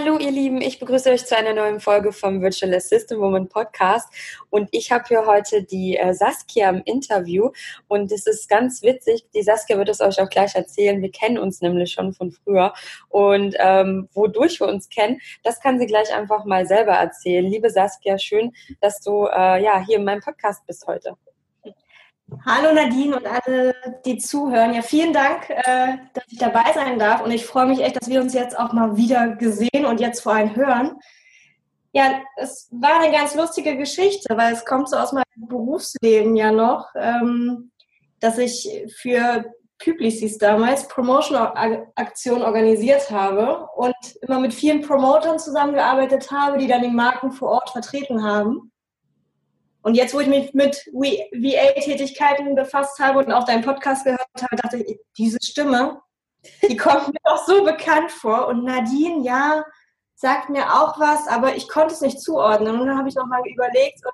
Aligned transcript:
Hallo 0.00 0.16
ihr 0.16 0.30
Lieben, 0.30 0.60
ich 0.60 0.78
begrüße 0.78 1.10
euch 1.10 1.26
zu 1.26 1.36
einer 1.36 1.54
neuen 1.54 1.80
Folge 1.80 2.12
vom 2.12 2.40
Virtual 2.40 2.72
Assistant 2.72 3.20
Woman 3.20 3.48
Podcast. 3.48 4.08
Und 4.48 4.68
ich 4.70 4.92
habe 4.92 5.02
hier 5.08 5.26
heute 5.26 5.64
die 5.64 5.96
äh, 5.96 6.14
Saskia 6.14 6.70
im 6.70 6.82
Interview. 6.84 7.50
Und 7.88 8.12
es 8.12 8.28
ist 8.28 8.48
ganz 8.48 8.82
witzig, 8.82 9.26
die 9.34 9.42
Saskia 9.42 9.76
wird 9.76 9.88
es 9.88 10.00
euch 10.00 10.20
auch 10.20 10.28
gleich 10.28 10.54
erzählen, 10.54 11.02
wir 11.02 11.10
kennen 11.10 11.36
uns 11.36 11.62
nämlich 11.62 11.90
schon 11.90 12.12
von 12.12 12.30
früher. 12.30 12.74
Und 13.08 13.56
ähm, 13.58 14.08
wodurch 14.14 14.60
wir 14.60 14.68
uns 14.68 14.88
kennen, 14.88 15.20
das 15.42 15.60
kann 15.60 15.80
sie 15.80 15.86
gleich 15.86 16.14
einfach 16.14 16.44
mal 16.44 16.64
selber 16.64 16.92
erzählen. 16.92 17.44
Liebe 17.44 17.68
Saskia, 17.68 18.18
schön, 18.18 18.52
dass 18.80 19.00
du 19.00 19.26
äh, 19.26 19.60
ja 19.60 19.84
hier 19.84 19.96
in 19.96 20.04
meinem 20.04 20.20
Podcast 20.20 20.64
bist 20.64 20.86
heute. 20.86 21.16
Hallo 22.44 22.74
Nadine 22.74 23.16
und 23.16 23.26
alle, 23.26 23.74
die 24.04 24.18
zuhören. 24.18 24.74
Ja, 24.74 24.82
vielen 24.82 25.14
Dank, 25.14 25.48
äh, 25.48 25.96
dass 26.12 26.24
ich 26.28 26.38
dabei 26.38 26.72
sein 26.74 26.98
darf. 26.98 27.22
Und 27.22 27.30
ich 27.30 27.46
freue 27.46 27.66
mich 27.66 27.80
echt, 27.80 27.96
dass 27.96 28.08
wir 28.08 28.20
uns 28.20 28.34
jetzt 28.34 28.58
auch 28.58 28.72
mal 28.74 28.96
wieder 28.98 29.28
gesehen 29.36 29.86
und 29.86 29.98
jetzt 29.98 30.20
vor 30.20 30.34
allem 30.34 30.54
hören. 30.54 30.98
Ja, 31.92 32.20
es 32.36 32.68
war 32.70 33.00
eine 33.00 33.12
ganz 33.12 33.34
lustige 33.34 33.78
Geschichte, 33.78 34.36
weil 34.36 34.52
es 34.52 34.66
kommt 34.66 34.90
so 34.90 34.96
aus 34.98 35.12
meinem 35.12 35.24
Berufsleben 35.36 36.36
ja 36.36 36.52
noch, 36.52 36.88
ähm, 36.96 37.70
dass 38.20 38.36
ich 38.36 38.68
für 38.94 39.46
Publicis 39.82 40.36
damals 40.36 40.86
Promotion-Aktion 40.88 42.42
organisiert 42.42 43.10
habe 43.10 43.68
und 43.74 43.94
immer 44.20 44.38
mit 44.38 44.52
vielen 44.52 44.82
Promotern 44.82 45.38
zusammengearbeitet 45.38 46.30
habe, 46.30 46.58
die 46.58 46.66
dann 46.66 46.82
die 46.82 46.90
Marken 46.90 47.32
vor 47.32 47.52
Ort 47.52 47.70
vertreten 47.70 48.22
haben. 48.22 48.70
Und 49.88 49.94
jetzt, 49.94 50.12
wo 50.12 50.20
ich 50.20 50.26
mich 50.26 50.52
mit 50.52 50.84
VA-Tätigkeiten 50.92 52.54
befasst 52.54 52.98
habe 52.98 53.20
und 53.20 53.32
auch 53.32 53.44
deinen 53.44 53.64
Podcast 53.64 54.04
gehört 54.04 54.20
habe, 54.38 54.56
dachte 54.56 54.76
ich, 54.76 55.00
diese 55.16 55.38
Stimme, 55.42 56.02
die 56.68 56.76
kommt 56.76 57.08
mir 57.08 57.20
doch 57.24 57.46
so 57.46 57.64
bekannt 57.64 58.10
vor. 58.10 58.48
Und 58.48 58.64
Nadine, 58.64 59.24
ja, 59.24 59.64
sagt 60.14 60.50
mir 60.50 60.66
auch 60.74 61.00
was, 61.00 61.26
aber 61.26 61.56
ich 61.56 61.70
konnte 61.70 61.94
es 61.94 62.02
nicht 62.02 62.20
zuordnen. 62.20 62.78
Und 62.78 62.86
dann 62.86 62.98
habe 62.98 63.08
ich 63.08 63.14
nochmal 63.14 63.40
überlegt. 63.50 64.04
Und 64.04 64.12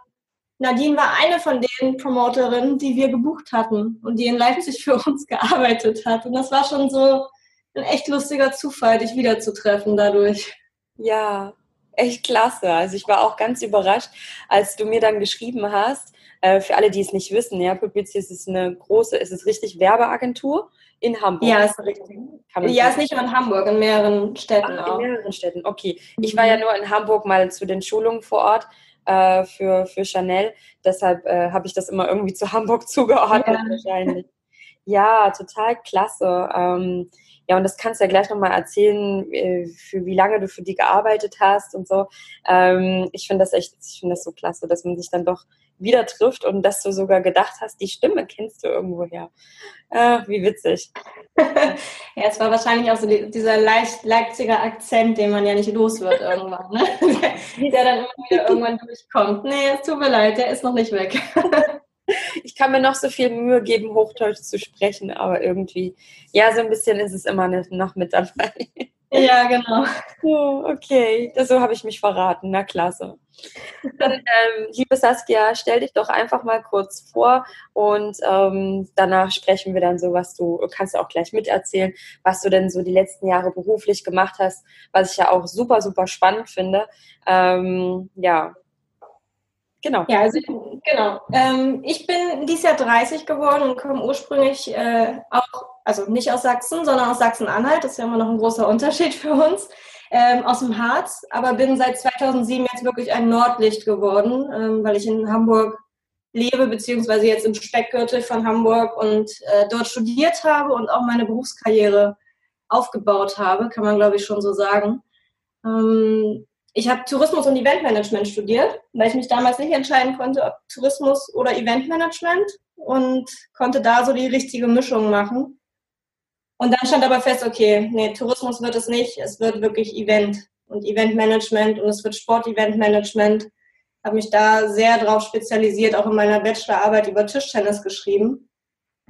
Nadine 0.60 0.96
war 0.96 1.12
eine 1.20 1.40
von 1.40 1.60
den 1.60 1.96
Promoterinnen, 1.96 2.78
die 2.78 2.94
wir 2.94 3.08
gebucht 3.08 3.50
hatten 3.50 4.00
und 4.04 4.14
die 4.20 4.26
in 4.26 4.36
Leipzig 4.36 4.84
für 4.84 5.02
uns 5.04 5.26
gearbeitet 5.26 6.06
hat. 6.06 6.24
Und 6.24 6.34
das 6.34 6.52
war 6.52 6.62
schon 6.62 6.88
so 6.88 7.26
ein 7.74 7.82
echt 7.82 8.06
lustiger 8.06 8.52
Zufall, 8.52 8.98
dich 8.98 9.16
wiederzutreffen 9.16 9.96
dadurch. 9.96 10.54
Ja, 10.98 11.52
echt 11.96 12.24
klasse. 12.24 12.70
Also 12.70 12.96
ich 12.96 13.06
war 13.08 13.22
auch 13.22 13.36
ganz 13.36 13.62
überrascht, 13.62 14.10
als 14.48 14.76
du 14.76 14.84
mir 14.84 15.00
dann 15.00 15.20
geschrieben 15.20 15.70
hast, 15.70 16.14
äh, 16.44 16.60
für 16.60 16.76
alle, 16.76 16.90
die 16.90 17.00
es 17.00 17.12
nicht 17.12 17.32
wissen, 17.32 17.60
ja, 17.60 17.74
Publicis 17.74 18.30
ist 18.30 18.48
eine 18.48 18.76
große, 18.76 19.16
ist 19.16 19.32
es 19.32 19.46
richtig 19.46 19.80
Werbeagentur 19.80 20.70
in 21.00 21.20
Hamburg? 21.20 21.48
Ja, 21.48 21.64
ist 21.64 21.78
richtig. 21.78 22.18
Ja, 22.66 22.88
ist 22.88 22.98
nicht 22.98 23.12
nur 23.12 23.22
in 23.22 23.32
Hamburg, 23.32 23.66
in 23.66 23.78
mehreren 23.78 24.36
Städten 24.36 24.78
Ach, 24.78 24.88
auch. 24.88 24.98
In 24.98 25.10
mehreren 25.10 25.32
Städten, 25.32 25.64
okay. 25.64 25.98
Ich 26.20 26.36
war 26.36 26.46
ja 26.46 26.56
mhm. 26.56 26.60
nur 26.60 26.76
in 26.76 26.90
Hamburg 26.90 27.24
mal 27.24 27.50
zu 27.50 27.66
den 27.66 27.80
Schulungen 27.80 28.20
vor 28.20 28.40
Ort 28.40 28.66
äh, 29.06 29.44
für, 29.44 29.86
für 29.86 30.04
Chanel, 30.04 30.52
deshalb 30.84 31.24
äh, 31.24 31.50
habe 31.50 31.66
ich 31.66 31.72
das 31.72 31.88
immer 31.88 32.08
irgendwie 32.08 32.34
zu 32.34 32.52
Hamburg 32.52 32.88
zugeordnet 32.88 33.46
ja. 33.46 33.64
wahrscheinlich. 33.66 34.26
Ja, 34.86 35.30
total 35.30 35.76
klasse. 35.82 36.50
Ähm, 36.54 37.10
ja, 37.48 37.56
und 37.56 37.62
das 37.62 37.76
kannst 37.76 38.00
du 38.00 38.04
ja 38.04 38.08
gleich 38.08 38.30
nochmal 38.30 38.52
erzählen, 38.52 39.30
äh, 39.32 39.66
für 39.66 40.04
wie 40.06 40.14
lange 40.14 40.40
du 40.40 40.48
für 40.48 40.62
die 40.62 40.74
gearbeitet 40.74 41.36
hast 41.40 41.74
und 41.74 41.86
so. 41.86 42.06
Ähm, 42.48 43.08
ich 43.12 43.26
finde 43.26 43.42
das 43.44 43.52
echt, 43.52 43.74
ich 43.84 44.00
finde 44.00 44.14
das 44.14 44.24
so 44.24 44.32
klasse, 44.32 44.66
dass 44.66 44.84
man 44.84 44.96
sich 44.96 45.10
dann 45.10 45.24
doch 45.24 45.44
wieder 45.78 46.06
trifft 46.06 46.44
und 46.44 46.62
dass 46.62 46.82
du 46.82 46.92
sogar 46.92 47.20
gedacht 47.20 47.54
hast, 47.60 47.80
die 47.80 47.88
Stimme 47.88 48.26
kennst 48.26 48.64
du 48.64 48.68
irgendwoher. 48.68 49.30
Äh, 49.90 50.20
wie 50.26 50.42
witzig. 50.42 50.90
ja, 51.36 52.24
es 52.28 52.40
war 52.40 52.50
wahrscheinlich 52.50 52.90
auch 52.90 52.96
so 52.96 53.06
die, 53.06 53.30
dieser 53.30 53.58
leicht 53.58 54.04
Leipziger 54.04 54.62
Akzent, 54.62 55.18
den 55.18 55.30
man 55.30 55.46
ja 55.46 55.54
nicht 55.54 55.72
los 55.72 56.00
wird 56.00 56.20
irgendwann, 56.20 56.70
ne? 56.70 56.84
der 57.70 57.84
dann 57.84 57.98
immer 57.98 58.48
irgendwann 58.48 58.78
durchkommt. 58.78 59.44
Nee, 59.44 59.70
es 59.74 59.86
tut 59.86 59.98
mir 59.98 60.10
leid, 60.10 60.38
der 60.38 60.50
ist 60.50 60.64
noch 60.64 60.74
nicht 60.74 60.92
weg. 60.92 61.20
ich 62.44 62.54
kann 62.54 62.72
mir 62.72 62.80
noch 62.80 62.94
so 62.94 63.08
viel 63.08 63.30
Mühe 63.30 63.62
geben, 63.62 63.94
Hochdeutsch 63.94 64.42
zu 64.42 64.58
sprechen, 64.58 65.10
aber 65.10 65.42
irgendwie, 65.42 65.94
ja, 66.32 66.54
so 66.54 66.60
ein 66.60 66.70
bisschen 66.70 66.98
ist 67.00 67.12
es 67.12 67.24
immer 67.24 67.48
noch 67.48 67.96
mit 67.96 68.12
dabei. 68.12 68.52
Ja, 69.16 69.46
genau. 69.46 69.84
Oh, 70.22 70.64
okay, 70.66 71.32
so 71.44 71.60
habe 71.60 71.72
ich 71.72 71.84
mich 71.84 72.00
verraten. 72.00 72.50
Na 72.50 72.64
klasse. 72.64 73.16
Dann, 73.98 74.12
ähm, 74.12 74.66
liebe 74.72 74.96
Saskia, 74.96 75.54
stell 75.54 75.80
dich 75.80 75.92
doch 75.92 76.08
einfach 76.08 76.42
mal 76.42 76.62
kurz 76.62 77.10
vor 77.12 77.44
und 77.72 78.16
ähm, 78.28 78.88
danach 78.96 79.30
sprechen 79.30 79.74
wir 79.74 79.80
dann 79.80 79.98
so, 79.98 80.12
was 80.12 80.34
du, 80.34 80.58
kannst 80.70 80.94
du 80.94 80.98
auch 80.98 81.08
gleich 81.08 81.32
miterzählen, 81.32 81.94
was 82.24 82.40
du 82.42 82.50
denn 82.50 82.70
so 82.70 82.82
die 82.82 82.92
letzten 82.92 83.28
Jahre 83.28 83.52
beruflich 83.52 84.02
gemacht 84.04 84.36
hast, 84.38 84.64
was 84.92 85.12
ich 85.12 85.18
ja 85.18 85.30
auch 85.30 85.46
super, 85.46 85.80
super 85.80 86.06
spannend 86.06 86.48
finde. 86.48 86.86
Ähm, 87.26 88.10
ja, 88.16 88.54
Genau. 89.84 90.06
Ja, 90.08 90.20
also 90.20 90.40
genau. 90.40 91.20
Ähm, 91.30 91.82
ich 91.84 92.06
bin 92.06 92.46
dieses 92.46 92.62
Jahr 92.62 92.74
30 92.74 93.26
geworden 93.26 93.68
und 93.68 93.76
komme 93.76 94.02
ursprünglich 94.02 94.74
äh, 94.74 95.20
auch, 95.30 95.66
also 95.84 96.10
nicht 96.10 96.32
aus 96.32 96.40
Sachsen, 96.40 96.86
sondern 96.86 97.10
aus 97.10 97.18
Sachsen-Anhalt. 97.18 97.84
Das 97.84 97.92
ist 97.92 97.98
ja 97.98 98.06
immer 98.06 98.16
noch 98.16 98.30
ein 98.30 98.38
großer 98.38 98.66
Unterschied 98.66 99.12
für 99.14 99.32
uns. 99.32 99.68
Ähm, 100.10 100.44
aus 100.44 100.60
dem 100.60 100.78
Harz, 100.78 101.22
aber 101.30 101.54
bin 101.54 101.76
seit 101.76 101.98
2007 101.98 102.66
jetzt 102.72 102.84
wirklich 102.84 103.12
ein 103.12 103.28
Nordlicht 103.28 103.84
geworden, 103.84 104.48
ähm, 104.54 104.84
weil 104.84 104.96
ich 104.96 105.06
in 105.06 105.30
Hamburg 105.30 105.76
lebe, 106.32 106.66
beziehungsweise 106.68 107.26
jetzt 107.26 107.44
im 107.44 107.54
Speckgürtel 107.54 108.22
von 108.22 108.46
Hamburg 108.46 108.96
und 108.96 109.30
äh, 109.42 109.66
dort 109.70 109.88
studiert 109.88 110.44
habe 110.44 110.72
und 110.72 110.88
auch 110.88 111.00
meine 111.02 111.26
Berufskarriere 111.26 112.16
aufgebaut 112.68 113.38
habe, 113.38 113.68
kann 113.70 113.84
man 113.84 113.96
glaube 113.96 114.16
ich 114.16 114.24
schon 114.24 114.40
so 114.40 114.52
sagen. 114.52 115.02
Ähm, 115.64 116.46
ich 116.76 116.88
habe 116.88 117.04
Tourismus 117.04 117.46
und 117.46 117.56
Eventmanagement 117.56 118.26
studiert, 118.26 118.80
weil 118.92 119.08
ich 119.08 119.14
mich 119.14 119.28
damals 119.28 119.58
nicht 119.60 119.72
entscheiden 119.72 120.18
konnte, 120.18 120.42
ob 120.42 120.54
Tourismus 120.68 121.32
oder 121.32 121.56
Eventmanagement 121.56 122.50
und 122.74 123.30
konnte 123.56 123.80
da 123.80 124.04
so 124.04 124.12
die 124.12 124.26
richtige 124.26 124.66
Mischung 124.66 125.08
machen. 125.08 125.60
Und 126.58 126.72
dann 126.72 126.86
stand 126.86 127.04
aber 127.04 127.20
fest, 127.20 127.46
okay, 127.46 127.88
nee, 127.92 128.12
Tourismus 128.12 128.60
wird 128.60 128.74
es 128.74 128.88
nicht, 128.88 129.18
es 129.18 129.38
wird 129.38 129.62
wirklich 129.62 129.94
Event 129.94 130.48
und 130.66 130.84
Eventmanagement 130.84 131.78
und 131.78 131.88
es 131.88 132.02
wird 132.02 132.16
Sport-Eventmanagement. 132.16 133.48
Habe 134.04 134.16
mich 134.16 134.30
da 134.30 134.68
sehr 134.68 134.98
drauf 134.98 135.22
spezialisiert, 135.22 135.94
auch 135.94 136.06
in 136.06 136.16
meiner 136.16 136.40
Bachelorarbeit 136.40 137.06
über 137.06 137.24
Tischtennis 137.24 137.82
geschrieben. 137.82 138.48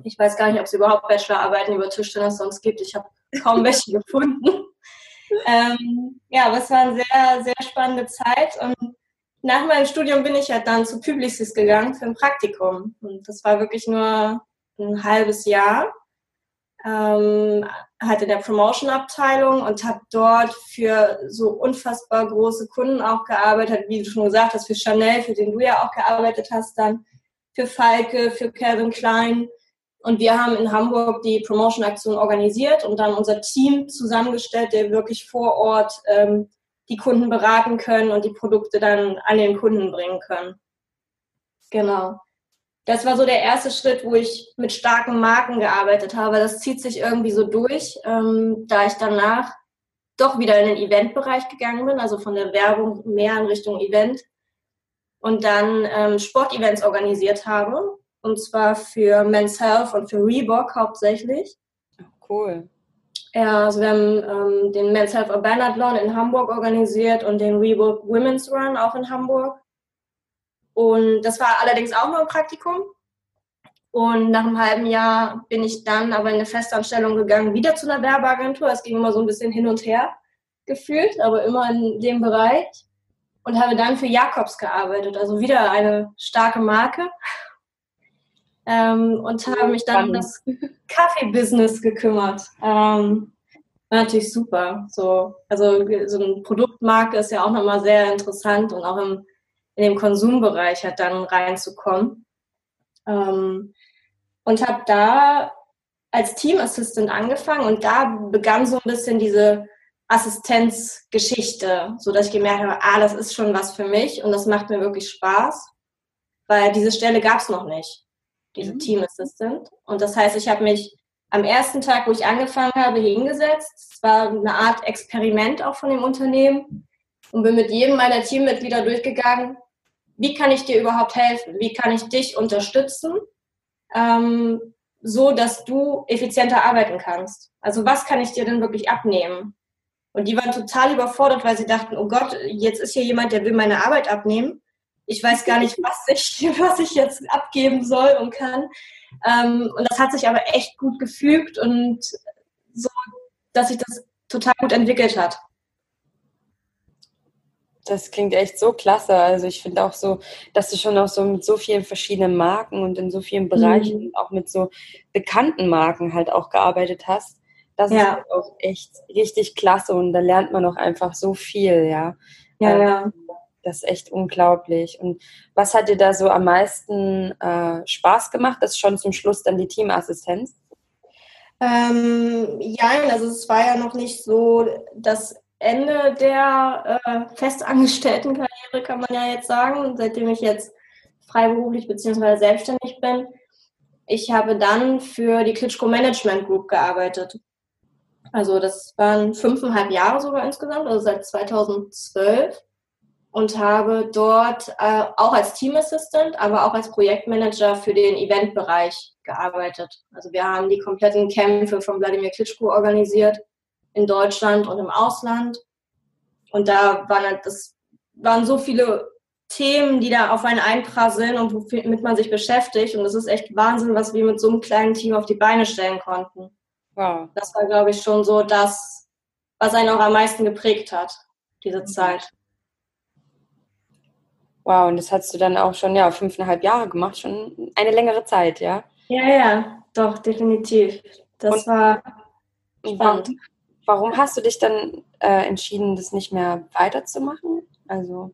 Ich 0.02 0.18
weiß 0.18 0.36
gar 0.36 0.50
nicht, 0.50 0.60
ob 0.60 0.66
es 0.66 0.72
überhaupt 0.74 1.08
Bachelorarbeiten 1.08 1.74
über 1.74 1.88
Tischtennis 1.88 2.36
sonst 2.36 2.60
gibt. 2.60 2.82
Ich 2.82 2.94
habe 2.94 3.08
kaum 3.42 3.64
welche 3.64 3.92
gefunden 3.98 4.64
ähm, 5.46 6.20
ja, 6.28 6.46
aber 6.46 6.58
es 6.58 6.70
war 6.70 6.80
eine 6.80 6.96
sehr, 6.96 7.44
sehr 7.44 7.54
spannende 7.62 8.06
Zeit 8.06 8.56
und 8.60 8.96
nach 9.44 9.66
meinem 9.66 9.84
Studium 9.84 10.22
bin 10.22 10.34
ich 10.34 10.50
halt 10.50 10.66
dann 10.66 10.86
zu 10.86 11.00
Publicis 11.00 11.52
gegangen 11.52 11.94
für 11.94 12.06
ein 12.06 12.14
Praktikum. 12.14 12.94
Und 13.02 13.28
das 13.28 13.44
war 13.44 13.60
wirklich 13.60 13.86
nur 13.86 14.42
ein 14.78 15.04
halbes 15.04 15.44
Jahr. 15.44 15.92
Ähm, 16.82 17.68
hatte 18.00 18.26
der 18.26 18.38
Promotion-Abteilung 18.38 19.60
und 19.60 19.84
habe 19.84 20.00
dort 20.10 20.54
für 20.54 21.18
so 21.28 21.50
unfassbar 21.50 22.26
große 22.26 22.68
Kunden 22.68 23.02
auch 23.02 23.24
gearbeitet, 23.24 23.84
wie 23.88 24.02
du 24.02 24.10
schon 24.10 24.24
gesagt 24.24 24.54
hast, 24.54 24.66
für 24.66 24.74
Chanel, 24.74 25.22
für 25.22 25.34
den 25.34 25.52
du 25.52 25.60
ja 25.60 25.82
auch 25.82 25.90
gearbeitet 25.90 26.48
hast 26.50 26.78
dann, 26.78 27.04
für 27.54 27.66
Falke, 27.66 28.30
für 28.30 28.50
Calvin 28.50 28.90
Klein, 28.90 29.48
und 30.04 30.20
wir 30.20 30.38
haben 30.38 30.54
in 30.56 30.70
Hamburg 30.70 31.22
die 31.22 31.40
Promotion-Aktion 31.40 32.16
organisiert 32.16 32.84
und 32.84 33.00
dann 33.00 33.14
unser 33.14 33.40
Team 33.40 33.88
zusammengestellt, 33.88 34.74
der 34.74 34.90
wirklich 34.90 35.30
vor 35.30 35.56
Ort 35.56 35.94
ähm, 36.06 36.50
die 36.90 36.98
Kunden 36.98 37.30
beraten 37.30 37.78
können 37.78 38.10
und 38.10 38.22
die 38.22 38.34
Produkte 38.34 38.78
dann 38.78 39.16
an 39.24 39.38
den 39.38 39.56
Kunden 39.56 39.90
bringen 39.90 40.20
können. 40.20 40.60
Genau. 41.70 42.20
Das 42.84 43.06
war 43.06 43.16
so 43.16 43.24
der 43.24 43.40
erste 43.40 43.70
Schritt, 43.70 44.04
wo 44.04 44.14
ich 44.14 44.52
mit 44.58 44.72
starken 44.72 45.20
Marken 45.20 45.58
gearbeitet 45.58 46.14
habe. 46.14 46.36
Das 46.36 46.60
zieht 46.60 46.82
sich 46.82 46.98
irgendwie 46.98 47.32
so 47.32 47.44
durch, 47.44 47.98
ähm, 48.04 48.66
da 48.68 48.84
ich 48.84 48.92
danach 48.94 49.54
doch 50.18 50.38
wieder 50.38 50.60
in 50.60 50.68
den 50.68 50.76
Eventbereich 50.76 51.48
gegangen 51.48 51.86
bin, 51.86 51.98
also 51.98 52.18
von 52.18 52.34
der 52.34 52.52
Werbung 52.52 53.02
mehr 53.06 53.38
in 53.38 53.46
Richtung 53.46 53.80
Event 53.80 54.20
und 55.20 55.44
dann 55.44 55.88
ähm, 55.90 56.18
Sportevents 56.18 56.82
organisiert 56.82 57.46
habe. 57.46 58.03
Und 58.24 58.40
zwar 58.42 58.74
für 58.74 59.22
Men's 59.24 59.60
Health 59.60 59.92
und 59.92 60.08
für 60.08 60.24
Reebok 60.24 60.74
hauptsächlich. 60.74 61.58
Cool. 62.26 62.70
Ja, 63.34 63.66
also 63.66 63.82
wir 63.82 63.90
haben 63.90 64.64
ähm, 64.64 64.72
den 64.72 64.92
Men's 64.92 65.12
Health 65.12 65.28
Urbanathlon 65.28 65.96
in 65.96 66.16
Hamburg 66.16 66.48
organisiert 66.48 67.22
und 67.22 67.38
den 67.38 67.58
Reebok 67.58 68.02
Women's 68.08 68.50
Run 68.50 68.78
auch 68.78 68.94
in 68.94 69.10
Hamburg. 69.10 69.60
Und 70.72 71.20
das 71.20 71.38
war 71.38 71.58
allerdings 71.60 71.92
auch 71.92 72.08
nur 72.08 72.20
ein 72.20 72.26
Praktikum. 72.26 72.84
Und 73.90 74.30
nach 74.30 74.46
einem 74.46 74.58
halben 74.58 74.86
Jahr 74.86 75.44
bin 75.50 75.62
ich 75.62 75.84
dann 75.84 76.14
aber 76.14 76.30
in 76.30 76.36
eine 76.36 76.46
Festanstellung 76.46 77.16
gegangen, 77.16 77.52
wieder 77.52 77.74
zu 77.74 77.92
einer 77.92 78.02
Werbeagentur. 78.02 78.68
Es 78.68 78.82
ging 78.82 78.96
immer 78.96 79.12
so 79.12 79.20
ein 79.20 79.26
bisschen 79.26 79.52
hin 79.52 79.66
und 79.66 79.84
her 79.84 80.14
gefühlt, 80.64 81.20
aber 81.20 81.44
immer 81.44 81.68
in 81.70 82.00
dem 82.00 82.22
Bereich. 82.22 82.86
Und 83.44 83.62
habe 83.62 83.76
dann 83.76 83.98
für 83.98 84.06
Jakobs 84.06 84.56
gearbeitet, 84.56 85.18
also 85.18 85.38
wieder 85.40 85.70
eine 85.70 86.14
starke 86.16 86.60
Marke. 86.60 87.10
Ähm, 88.66 89.20
und 89.22 89.46
habe 89.46 89.68
mich 89.68 89.84
dann 89.84 90.08
um 90.08 90.12
das 90.14 90.42
Kaffee-Business 90.88 91.82
gekümmert. 91.82 92.42
Ähm, 92.62 93.32
war 93.90 94.02
natürlich 94.02 94.32
super. 94.32 94.86
So, 94.90 95.34
also 95.48 95.86
so 96.06 96.22
eine 96.22 96.42
Produktmarke 96.42 97.18
ist 97.18 97.30
ja 97.30 97.44
auch 97.44 97.50
nochmal 97.50 97.80
sehr 97.80 98.12
interessant 98.12 98.72
und 98.72 98.82
auch 98.82 98.96
im, 98.96 99.26
in 99.76 99.84
dem 99.84 99.96
Konsumbereich 99.96 100.84
halt 100.84 100.98
dann 100.98 101.24
reinzukommen. 101.24 102.24
Ähm, 103.06 103.74
und 104.44 104.66
habe 104.66 104.82
da 104.86 105.52
als 106.10 106.34
Team 106.36 106.58
Assistant 106.58 107.10
angefangen 107.10 107.66
und 107.66 107.82
da 107.82 108.04
begann 108.30 108.66
so 108.66 108.76
ein 108.76 108.82
bisschen 108.84 109.18
diese 109.18 109.66
Assistenzgeschichte, 110.06 111.94
so 111.98 112.12
dass 112.12 112.26
ich 112.26 112.32
gemerkt 112.32 112.62
habe, 112.62 112.78
ah, 112.80 113.00
das 113.00 113.14
ist 113.14 113.34
schon 113.34 113.54
was 113.54 113.74
für 113.74 113.86
mich 113.86 114.22
und 114.22 114.32
das 114.32 114.46
macht 114.46 114.70
mir 114.70 114.80
wirklich 114.80 115.10
Spaß, 115.10 115.66
weil 116.46 116.72
diese 116.72 116.92
Stelle 116.92 117.20
gab 117.20 117.40
es 117.40 117.48
noch 117.48 117.64
nicht, 117.64 118.04
diese 118.56 118.74
mhm. 118.74 118.78
Team 118.78 119.04
Assistant. 119.04 119.68
Und 119.84 120.00
das 120.00 120.16
heißt, 120.16 120.36
ich 120.36 120.48
habe 120.48 120.64
mich 120.64 120.96
am 121.30 121.44
ersten 121.44 121.80
Tag, 121.80 122.06
wo 122.06 122.12
ich 122.12 122.24
angefangen 122.24 122.72
habe, 122.74 123.00
hingesetzt. 123.00 123.92
Es 123.92 124.02
war 124.02 124.28
eine 124.28 124.54
Art 124.54 124.86
Experiment 124.86 125.62
auch 125.62 125.76
von 125.76 125.90
dem 125.90 126.02
Unternehmen 126.02 126.86
und 127.32 127.42
bin 127.42 127.56
mit 127.56 127.70
jedem 127.70 127.96
meiner 127.96 128.22
Teammitglieder 128.22 128.82
durchgegangen, 128.82 129.56
wie 130.16 130.34
kann 130.34 130.52
ich 130.52 130.64
dir 130.64 130.80
überhaupt 130.80 131.16
helfen? 131.16 131.56
Wie 131.58 131.72
kann 131.72 131.90
ich 131.90 132.04
dich 132.04 132.36
unterstützen? 132.36 133.18
ähm, 133.94 134.74
so, 135.00 135.32
dass 135.32 135.64
du 135.64 136.04
effizienter 136.08 136.64
arbeiten 136.64 136.98
kannst. 136.98 137.52
Also 137.60 137.84
was 137.84 138.04
kann 138.04 138.20
ich 138.20 138.32
dir 138.32 138.44
denn 138.44 138.60
wirklich 138.60 138.90
abnehmen? 138.90 139.54
Und 140.12 140.28
die 140.28 140.36
waren 140.36 140.52
total 140.52 140.94
überfordert, 140.94 141.44
weil 141.44 141.56
sie 141.56 141.66
dachten, 141.66 141.96
oh 141.96 142.08
Gott, 142.08 142.36
jetzt 142.46 142.80
ist 142.80 142.94
hier 142.94 143.04
jemand, 143.04 143.32
der 143.32 143.44
will 143.44 143.52
meine 143.52 143.84
Arbeit 143.84 144.10
abnehmen. 144.10 144.62
Ich 145.06 145.22
weiß 145.22 145.44
gar 145.44 145.60
nicht, 145.60 145.76
was 145.82 146.04
ich, 146.08 146.48
was 146.58 146.78
ich 146.78 146.94
jetzt 146.94 147.22
abgeben 147.30 147.84
soll 147.84 148.16
und 148.20 148.32
kann. 148.32 148.68
Ähm, 149.26 149.72
und 149.76 149.88
das 149.88 149.98
hat 149.98 150.12
sich 150.12 150.28
aber 150.28 150.42
echt 150.54 150.76
gut 150.78 150.98
gefügt 150.98 151.58
und 151.58 152.04
so, 152.74 152.88
dass 153.52 153.68
sich 153.68 153.78
das 153.78 154.04
total 154.28 154.54
gut 154.58 154.72
entwickelt 154.72 155.16
hat. 155.16 155.38
Das 157.86 158.10
klingt 158.10 158.34
echt 158.34 158.58
so 158.58 158.72
klasse. 158.72 159.14
Also 159.14 159.46
ich 159.46 159.62
finde 159.62 159.84
auch 159.84 159.92
so, 159.92 160.20
dass 160.54 160.70
du 160.70 160.76
schon 160.76 160.96
auch 160.96 161.08
so 161.08 161.22
mit 161.24 161.44
so 161.44 161.58
vielen 161.58 161.84
verschiedenen 161.84 162.34
Marken 162.34 162.82
und 162.82 162.98
in 162.98 163.10
so 163.10 163.20
vielen 163.20 163.48
Bereichen, 163.48 164.04
mhm. 164.04 164.14
auch 164.14 164.30
mit 164.30 164.48
so 164.48 164.70
bekannten 165.12 165.68
Marken 165.68 166.14
halt 166.14 166.32
auch 166.32 166.48
gearbeitet 166.48 167.06
hast. 167.06 167.38
Das 167.76 167.90
ja. 167.90 167.98
ist 167.98 168.06
halt 168.06 168.32
auch 168.32 168.54
echt 168.58 168.90
richtig 169.14 169.54
klasse 169.54 169.94
und 169.94 170.12
da 170.12 170.20
lernt 170.20 170.52
man 170.52 170.64
auch 170.64 170.76
einfach 170.76 171.14
so 171.14 171.34
viel, 171.34 171.84
ja. 171.84 172.16
Ja, 172.60 172.70
ähm, 172.70 172.80
ja. 172.80 173.12
Das 173.64 173.76
ist 173.76 173.88
echt 173.88 174.12
unglaublich. 174.12 174.98
Und 175.00 175.22
was 175.54 175.74
hat 175.74 175.88
dir 175.88 175.96
da 175.96 176.12
so 176.12 176.28
am 176.28 176.44
meisten 176.44 177.32
äh, 177.40 177.86
Spaß 177.86 178.30
gemacht? 178.30 178.58
Das 178.60 178.72
ist 178.72 178.78
schon 178.78 178.98
zum 178.98 179.12
Schluss 179.12 179.42
dann 179.42 179.58
die 179.58 179.68
Teamassistenz. 179.68 180.56
Ähm, 181.60 182.60
ja, 182.60 182.90
also 183.10 183.26
es 183.26 183.48
war 183.48 183.66
ja 183.66 183.76
noch 183.76 183.94
nicht 183.94 184.22
so 184.22 184.68
das 184.94 185.34
Ende 185.58 186.14
der 186.20 187.00
äh, 187.04 187.36
Festangestelltenkarriere, 187.36 188.82
kann 188.82 189.00
man 189.00 189.08
ja 189.10 189.32
jetzt 189.32 189.46
sagen, 189.46 189.96
seitdem 189.96 190.28
ich 190.28 190.40
jetzt 190.40 190.72
freiberuflich 191.26 191.88
bzw. 191.88 192.36
selbstständig 192.36 193.00
bin. 193.00 193.26
Ich 194.06 194.30
habe 194.30 194.58
dann 194.58 195.00
für 195.00 195.44
die 195.44 195.54
Klitschko 195.54 195.86
Management 195.86 196.46
Group 196.46 196.68
gearbeitet. 196.68 197.40
Also 198.32 198.58
das 198.58 198.92
waren 198.96 199.32
fünfeinhalb 199.32 199.90
Jahre 199.90 200.20
sogar 200.20 200.44
insgesamt, 200.44 200.86
also 200.86 201.00
seit 201.00 201.24
2012 201.24 202.60
und 203.34 203.58
habe 203.58 204.10
dort 204.12 204.68
äh, 204.78 205.02
auch 205.16 205.32
als 205.32 205.54
Team 205.54 205.74
Assistant, 205.74 206.38
aber 206.38 206.64
auch 206.64 206.72
als 206.72 206.92
Projektmanager 206.92 207.74
für 207.74 207.92
den 207.92 208.14
Eventbereich 208.14 209.12
gearbeitet. 209.24 209.92
Also 210.14 210.32
wir 210.32 210.44
haben 210.44 210.68
die 210.68 210.78
kompletten 210.78 211.28
Kämpfe 211.28 211.82
von 211.82 211.98
Wladimir 211.98 212.30
Klitschko 212.30 212.70
organisiert 212.70 213.36
in 213.92 214.06
Deutschland 214.06 214.68
und 214.68 214.78
im 214.78 214.88
Ausland. 214.88 215.58
Und 216.52 216.68
da 216.68 217.08
waren 217.08 217.24
halt, 217.24 217.44
das 217.44 217.74
waren 218.12 218.46
so 218.46 218.56
viele 218.56 219.10
Themen, 219.48 220.00
die 220.00 220.10
da 220.10 220.30
auf 220.30 220.44
einen 220.44 220.60
einprasseln 220.60 221.36
und 221.36 221.52
womit 221.52 222.02
man 222.04 222.14
sich 222.14 222.30
beschäftigt. 222.30 222.94
Und 222.94 223.04
es 223.04 223.16
ist 223.16 223.26
echt 223.26 223.56
Wahnsinn, 223.56 223.96
was 223.96 224.14
wir 224.14 224.24
mit 224.24 224.40
so 224.40 224.48
einem 224.48 224.60
kleinen 224.60 224.94
Team 224.94 225.12
auf 225.12 225.26
die 225.26 225.34
Beine 225.34 225.66
stellen 225.66 225.98
konnten. 225.98 226.56
Wow. 226.94 227.30
Das 227.34 227.52
war, 227.56 227.66
glaube 227.66 227.90
ich, 227.90 228.00
schon 228.00 228.22
so 228.22 228.44
das, 228.44 229.08
was 229.58 229.74
einen 229.74 229.88
auch 229.88 229.98
am 229.98 230.12
meisten 230.12 230.44
geprägt 230.44 230.92
hat, 230.92 231.12
diese 231.64 231.80
mhm. 231.80 231.86
Zeit. 231.86 232.28
Wow, 234.64 234.88
und 234.88 234.96
das 234.96 235.12
hast 235.12 235.32
du 235.34 235.38
dann 235.38 235.56
auch 235.56 235.74
schon, 235.74 235.94
ja, 235.94 236.10
fünfeinhalb 236.10 236.64
Jahre 236.64 236.88
gemacht, 236.88 237.18
schon 237.18 237.72
eine 237.74 237.90
längere 237.90 238.24
Zeit, 238.24 238.60
ja? 238.60 238.82
Ja, 239.08 239.28
ja, 239.28 239.84
doch, 239.92 240.18
definitiv. 240.18 241.02
Das 241.38 241.54
und 241.54 241.66
war 241.66 242.02
spannend. 242.86 243.30
Warum 243.86 244.16
hast 244.16 244.36
du 244.36 244.40
dich 244.40 244.58
dann 244.58 245.04
äh, 245.18 245.46
entschieden, 245.46 245.96
das 245.96 246.12
nicht 246.12 246.32
mehr 246.32 246.66
weiterzumachen? 246.72 247.66
Also 247.86 248.32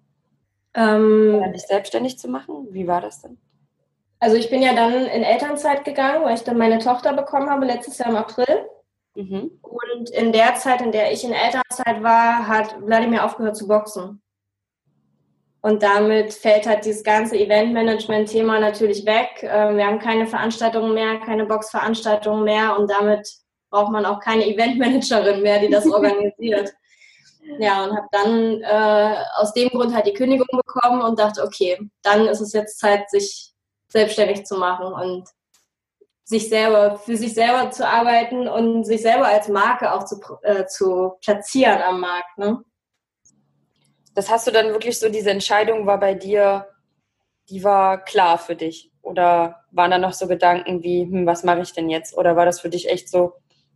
ähm, 0.75 1.43
dich 1.53 1.63
selbstständig 1.63 2.19
zu 2.19 2.29
machen? 2.29 2.69
Wie 2.71 2.87
war 2.87 3.01
das 3.01 3.23
denn? 3.23 3.37
Also 4.21 4.37
ich 4.37 4.51
bin 4.51 4.63
ja 4.63 4.75
dann 4.75 4.93
in 4.93 5.23
Elternzeit 5.23 5.85
gegangen, 5.85 6.25
weil 6.25 6.37
ich 6.37 6.45
dann 6.45 6.59
meine 6.59 6.79
Tochter 6.79 7.15
bekommen 7.15 7.51
habe, 7.51 7.67
letztes 7.67 7.99
Jahr 7.99 8.11
im 8.11 8.17
April. 8.17 8.69
Mhm. 9.15 9.51
Und 9.63 10.11
in 10.11 10.33
der 10.33 10.55
Zeit, 10.55 10.83
in 10.83 10.93
der 10.93 11.11
ich 11.11 11.25
in 11.25 11.33
Elternzeit 11.33 12.03
war, 12.03 12.47
hat 12.47 12.77
Wladimir 12.81 13.25
aufgehört 13.25 13.57
zu 13.57 13.67
boxen. 13.67 14.23
Und 15.63 15.83
damit 15.83 16.33
fällt 16.33 16.67
halt 16.67 16.85
dieses 16.85 17.05
ganze 17.05 17.37
Eventmanagement-Thema 17.37 18.61
natürlich 18.61 19.05
weg. 19.05 19.43
Ähm, 19.43 19.77
wir 19.77 19.87
haben 19.87 19.99
keine 19.99 20.27
Veranstaltungen 20.27 20.95
mehr, 20.95 21.19
keine 21.19 21.45
Boxveranstaltungen 21.45 22.45
mehr 22.45 22.79
und 22.79 22.91
damit 22.91 23.29
braucht 23.71 23.93
man 23.93 24.07
auch 24.07 24.21
keine 24.21 24.47
Eventmanagerin 24.47 25.43
mehr, 25.43 25.61
die 25.61 25.69
das 25.69 25.87
organisiert. 25.91 26.73
ja, 27.59 27.85
und 27.85 27.97
habe 27.97 28.07
dann 28.11 28.63
äh, 28.63 29.17
aus 29.37 29.53
dem 29.53 29.69
Grund 29.69 29.95
halt 29.95 30.07
die 30.07 30.15
Kündigung 30.15 30.47
bekommen 30.51 31.03
und 31.03 31.19
dachte, 31.19 31.43
okay, 31.43 31.79
dann 32.03 32.27
ist 32.27 32.41
es 32.41 32.53
jetzt 32.53 32.79
Zeit, 32.79 33.11
sich 33.11 33.53
selbstständig 33.89 34.45
zu 34.45 34.57
machen 34.57 34.87
und 34.87 35.29
sich 36.25 36.49
selber, 36.49 36.97
für 36.97 37.17
sich 37.17 37.35
selber 37.35 37.71
zu 37.71 37.87
arbeiten 37.87 38.49
und 38.49 38.85
sich 38.85 39.03
selber 39.03 39.27
als 39.27 39.49
Marke 39.49 39.93
auch 39.93 40.05
zu, 40.05 40.21
äh, 40.43 40.65
zu 40.67 41.17
platzieren 41.25 41.83
am 41.83 42.01
Markt. 42.01 42.39
Ne? 42.39 42.63
Das 44.21 44.29
hast 44.29 44.47
du 44.47 44.51
dann 44.51 44.69
wirklich 44.69 44.99
so, 44.99 45.09
diese 45.09 45.31
Entscheidung 45.31 45.87
war 45.87 45.99
bei 45.99 46.13
dir, 46.13 46.67
die 47.49 47.65
war 47.65 48.05
klar 48.05 48.37
für 48.37 48.55
dich? 48.55 48.93
Oder 49.01 49.65
waren 49.71 49.91
da 49.91 49.97
noch 49.97 50.13
so 50.13 50.27
Gedanken 50.29 50.83
wie, 50.83 51.05
hm, 51.05 51.25
was 51.25 51.43
mache 51.43 51.63
ich 51.63 51.73
denn 51.73 51.89
jetzt? 51.89 52.15
Oder 52.19 52.37
war 52.37 52.45
das 52.45 52.61
für 52.61 52.69
dich 52.69 52.91
echt 52.91 53.09
so, 53.09 53.33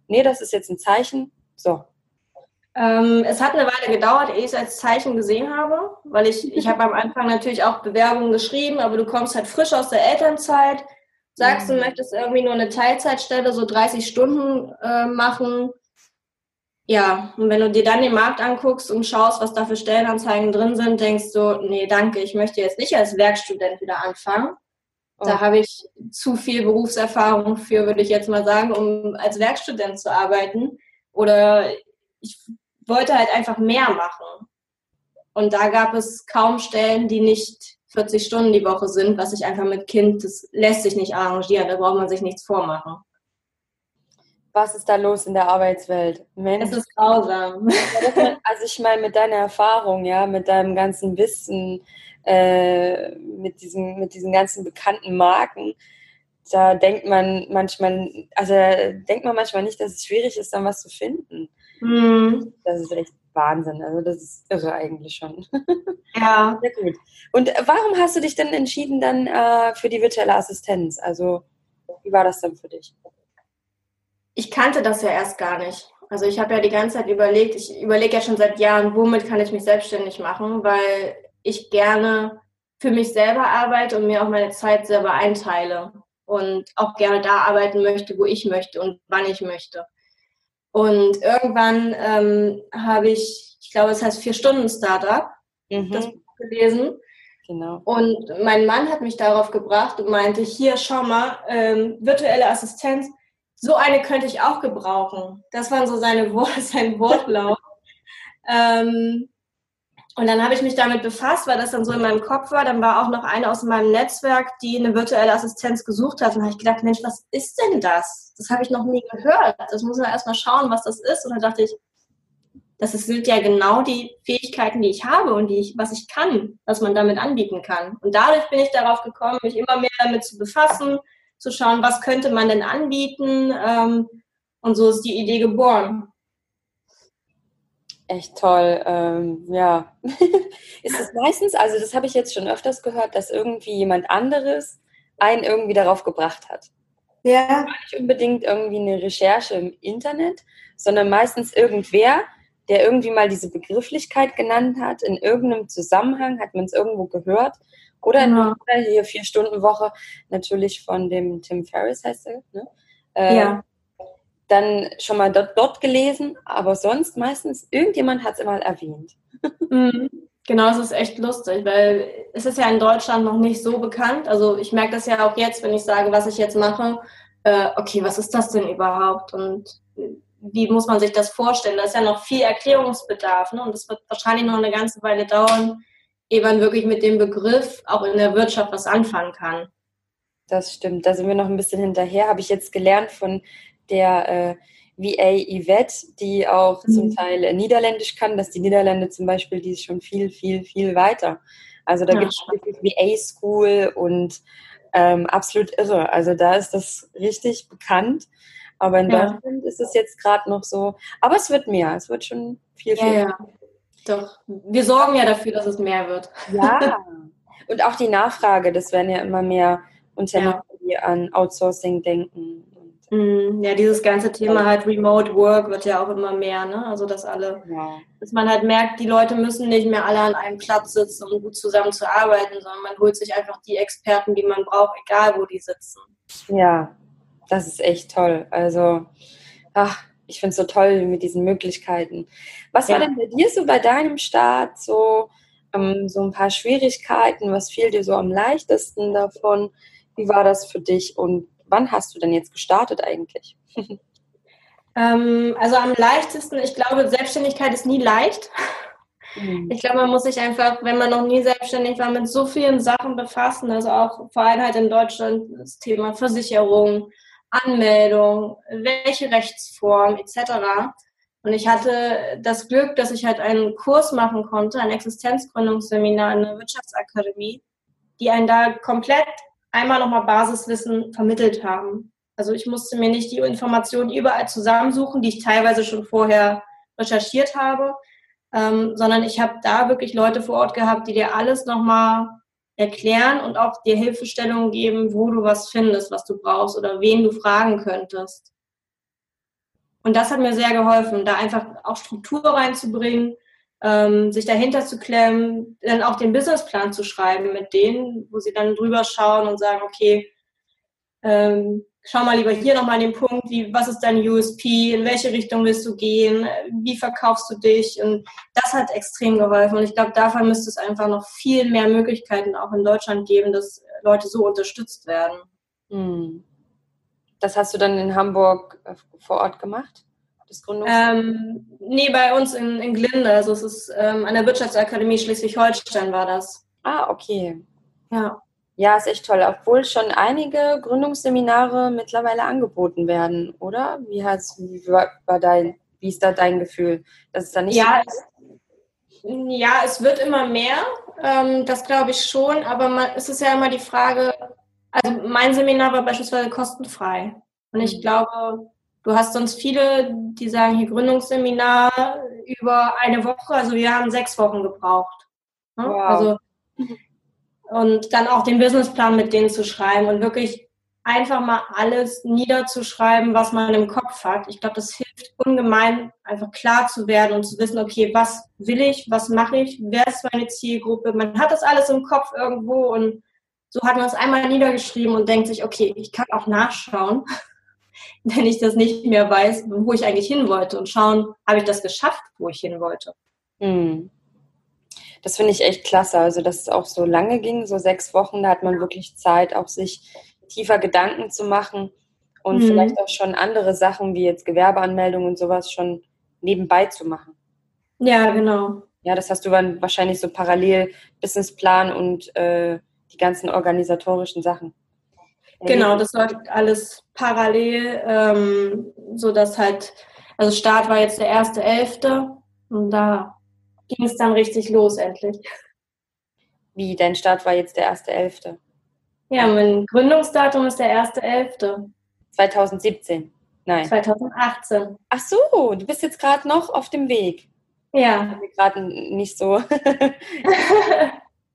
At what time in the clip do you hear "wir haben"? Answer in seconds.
363.72-364.10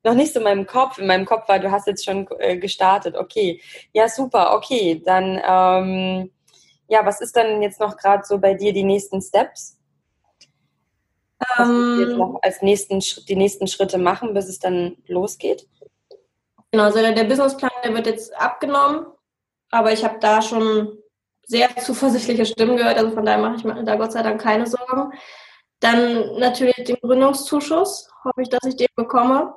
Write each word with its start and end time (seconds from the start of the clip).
noch 0.04 0.14
nicht 0.14 0.34
so 0.34 0.40
in 0.40 0.46
meinem 0.46 0.66
Kopf. 0.66 0.98
In 0.98 1.08
meinem 1.08 1.26
Kopf 1.26 1.48
war, 1.48 1.60
du 1.60 1.70
hast 1.70 1.88
jetzt 1.88 2.06
schon 2.06 2.28
äh, 2.40 2.58
gestartet. 2.58 3.16
Okay. 3.16 3.62
Ja, 3.94 4.08
super. 4.08 4.56
Okay, 4.56 5.02
dann, 5.06 5.40
ähm, 5.46 6.32
ja, 6.88 7.06
was 7.06 7.22
ist 7.22 7.36
dann 7.36 7.62
jetzt 7.62 7.80
noch 7.80 7.98
gerade 7.98 8.24
so 8.24 8.40
bei 8.40 8.54
dir 8.54 8.74
die 8.74 8.84
nächsten 8.84 9.22
Steps? 9.22 9.79
Ähm, 11.58 11.98
jetzt 12.02 12.18
noch 12.18 12.40
als 12.42 12.62
nächsten, 12.62 13.00
die 13.00 13.36
nächsten 13.36 13.68
Schritte 13.68 13.98
machen, 13.98 14.34
bis 14.34 14.50
es 14.50 14.60
dann 14.60 14.98
losgeht? 15.08 15.68
Genau, 16.72 16.84
also 16.84 17.00
der, 17.00 17.14
der 17.14 17.24
Businessplan, 17.24 17.72
der 17.84 17.94
wird 17.94 18.08
jetzt 18.08 18.36
abgenommen, 18.40 19.06
aber 19.72 19.92
ich 19.92 20.04
habe 20.04 20.20
da 20.20 20.42
schon 20.42 20.98
sehr 21.46 21.70
zuversichtliche 21.78 22.46
Stimmen 22.46 22.78
gehört, 22.78 22.98
also 22.98 23.12
von 23.12 23.26
daher 23.26 23.40
mache 23.40 23.56
ich 23.56 23.64
mir 23.64 23.84
da 23.84 23.96
Gott 23.96 24.12
sei 24.12 24.22
Dank 24.22 24.42
keine 24.42 24.68
Sorgen. 24.68 25.14
Dann 25.80 26.38
natürlich 26.38 26.76
den 26.76 26.98
Gründungszuschuss, 27.02 28.10
hoffe 28.26 28.42
ich, 28.42 28.50
dass 28.50 28.66
ich 28.66 28.76
den 28.76 28.88
bekomme. 28.96 29.56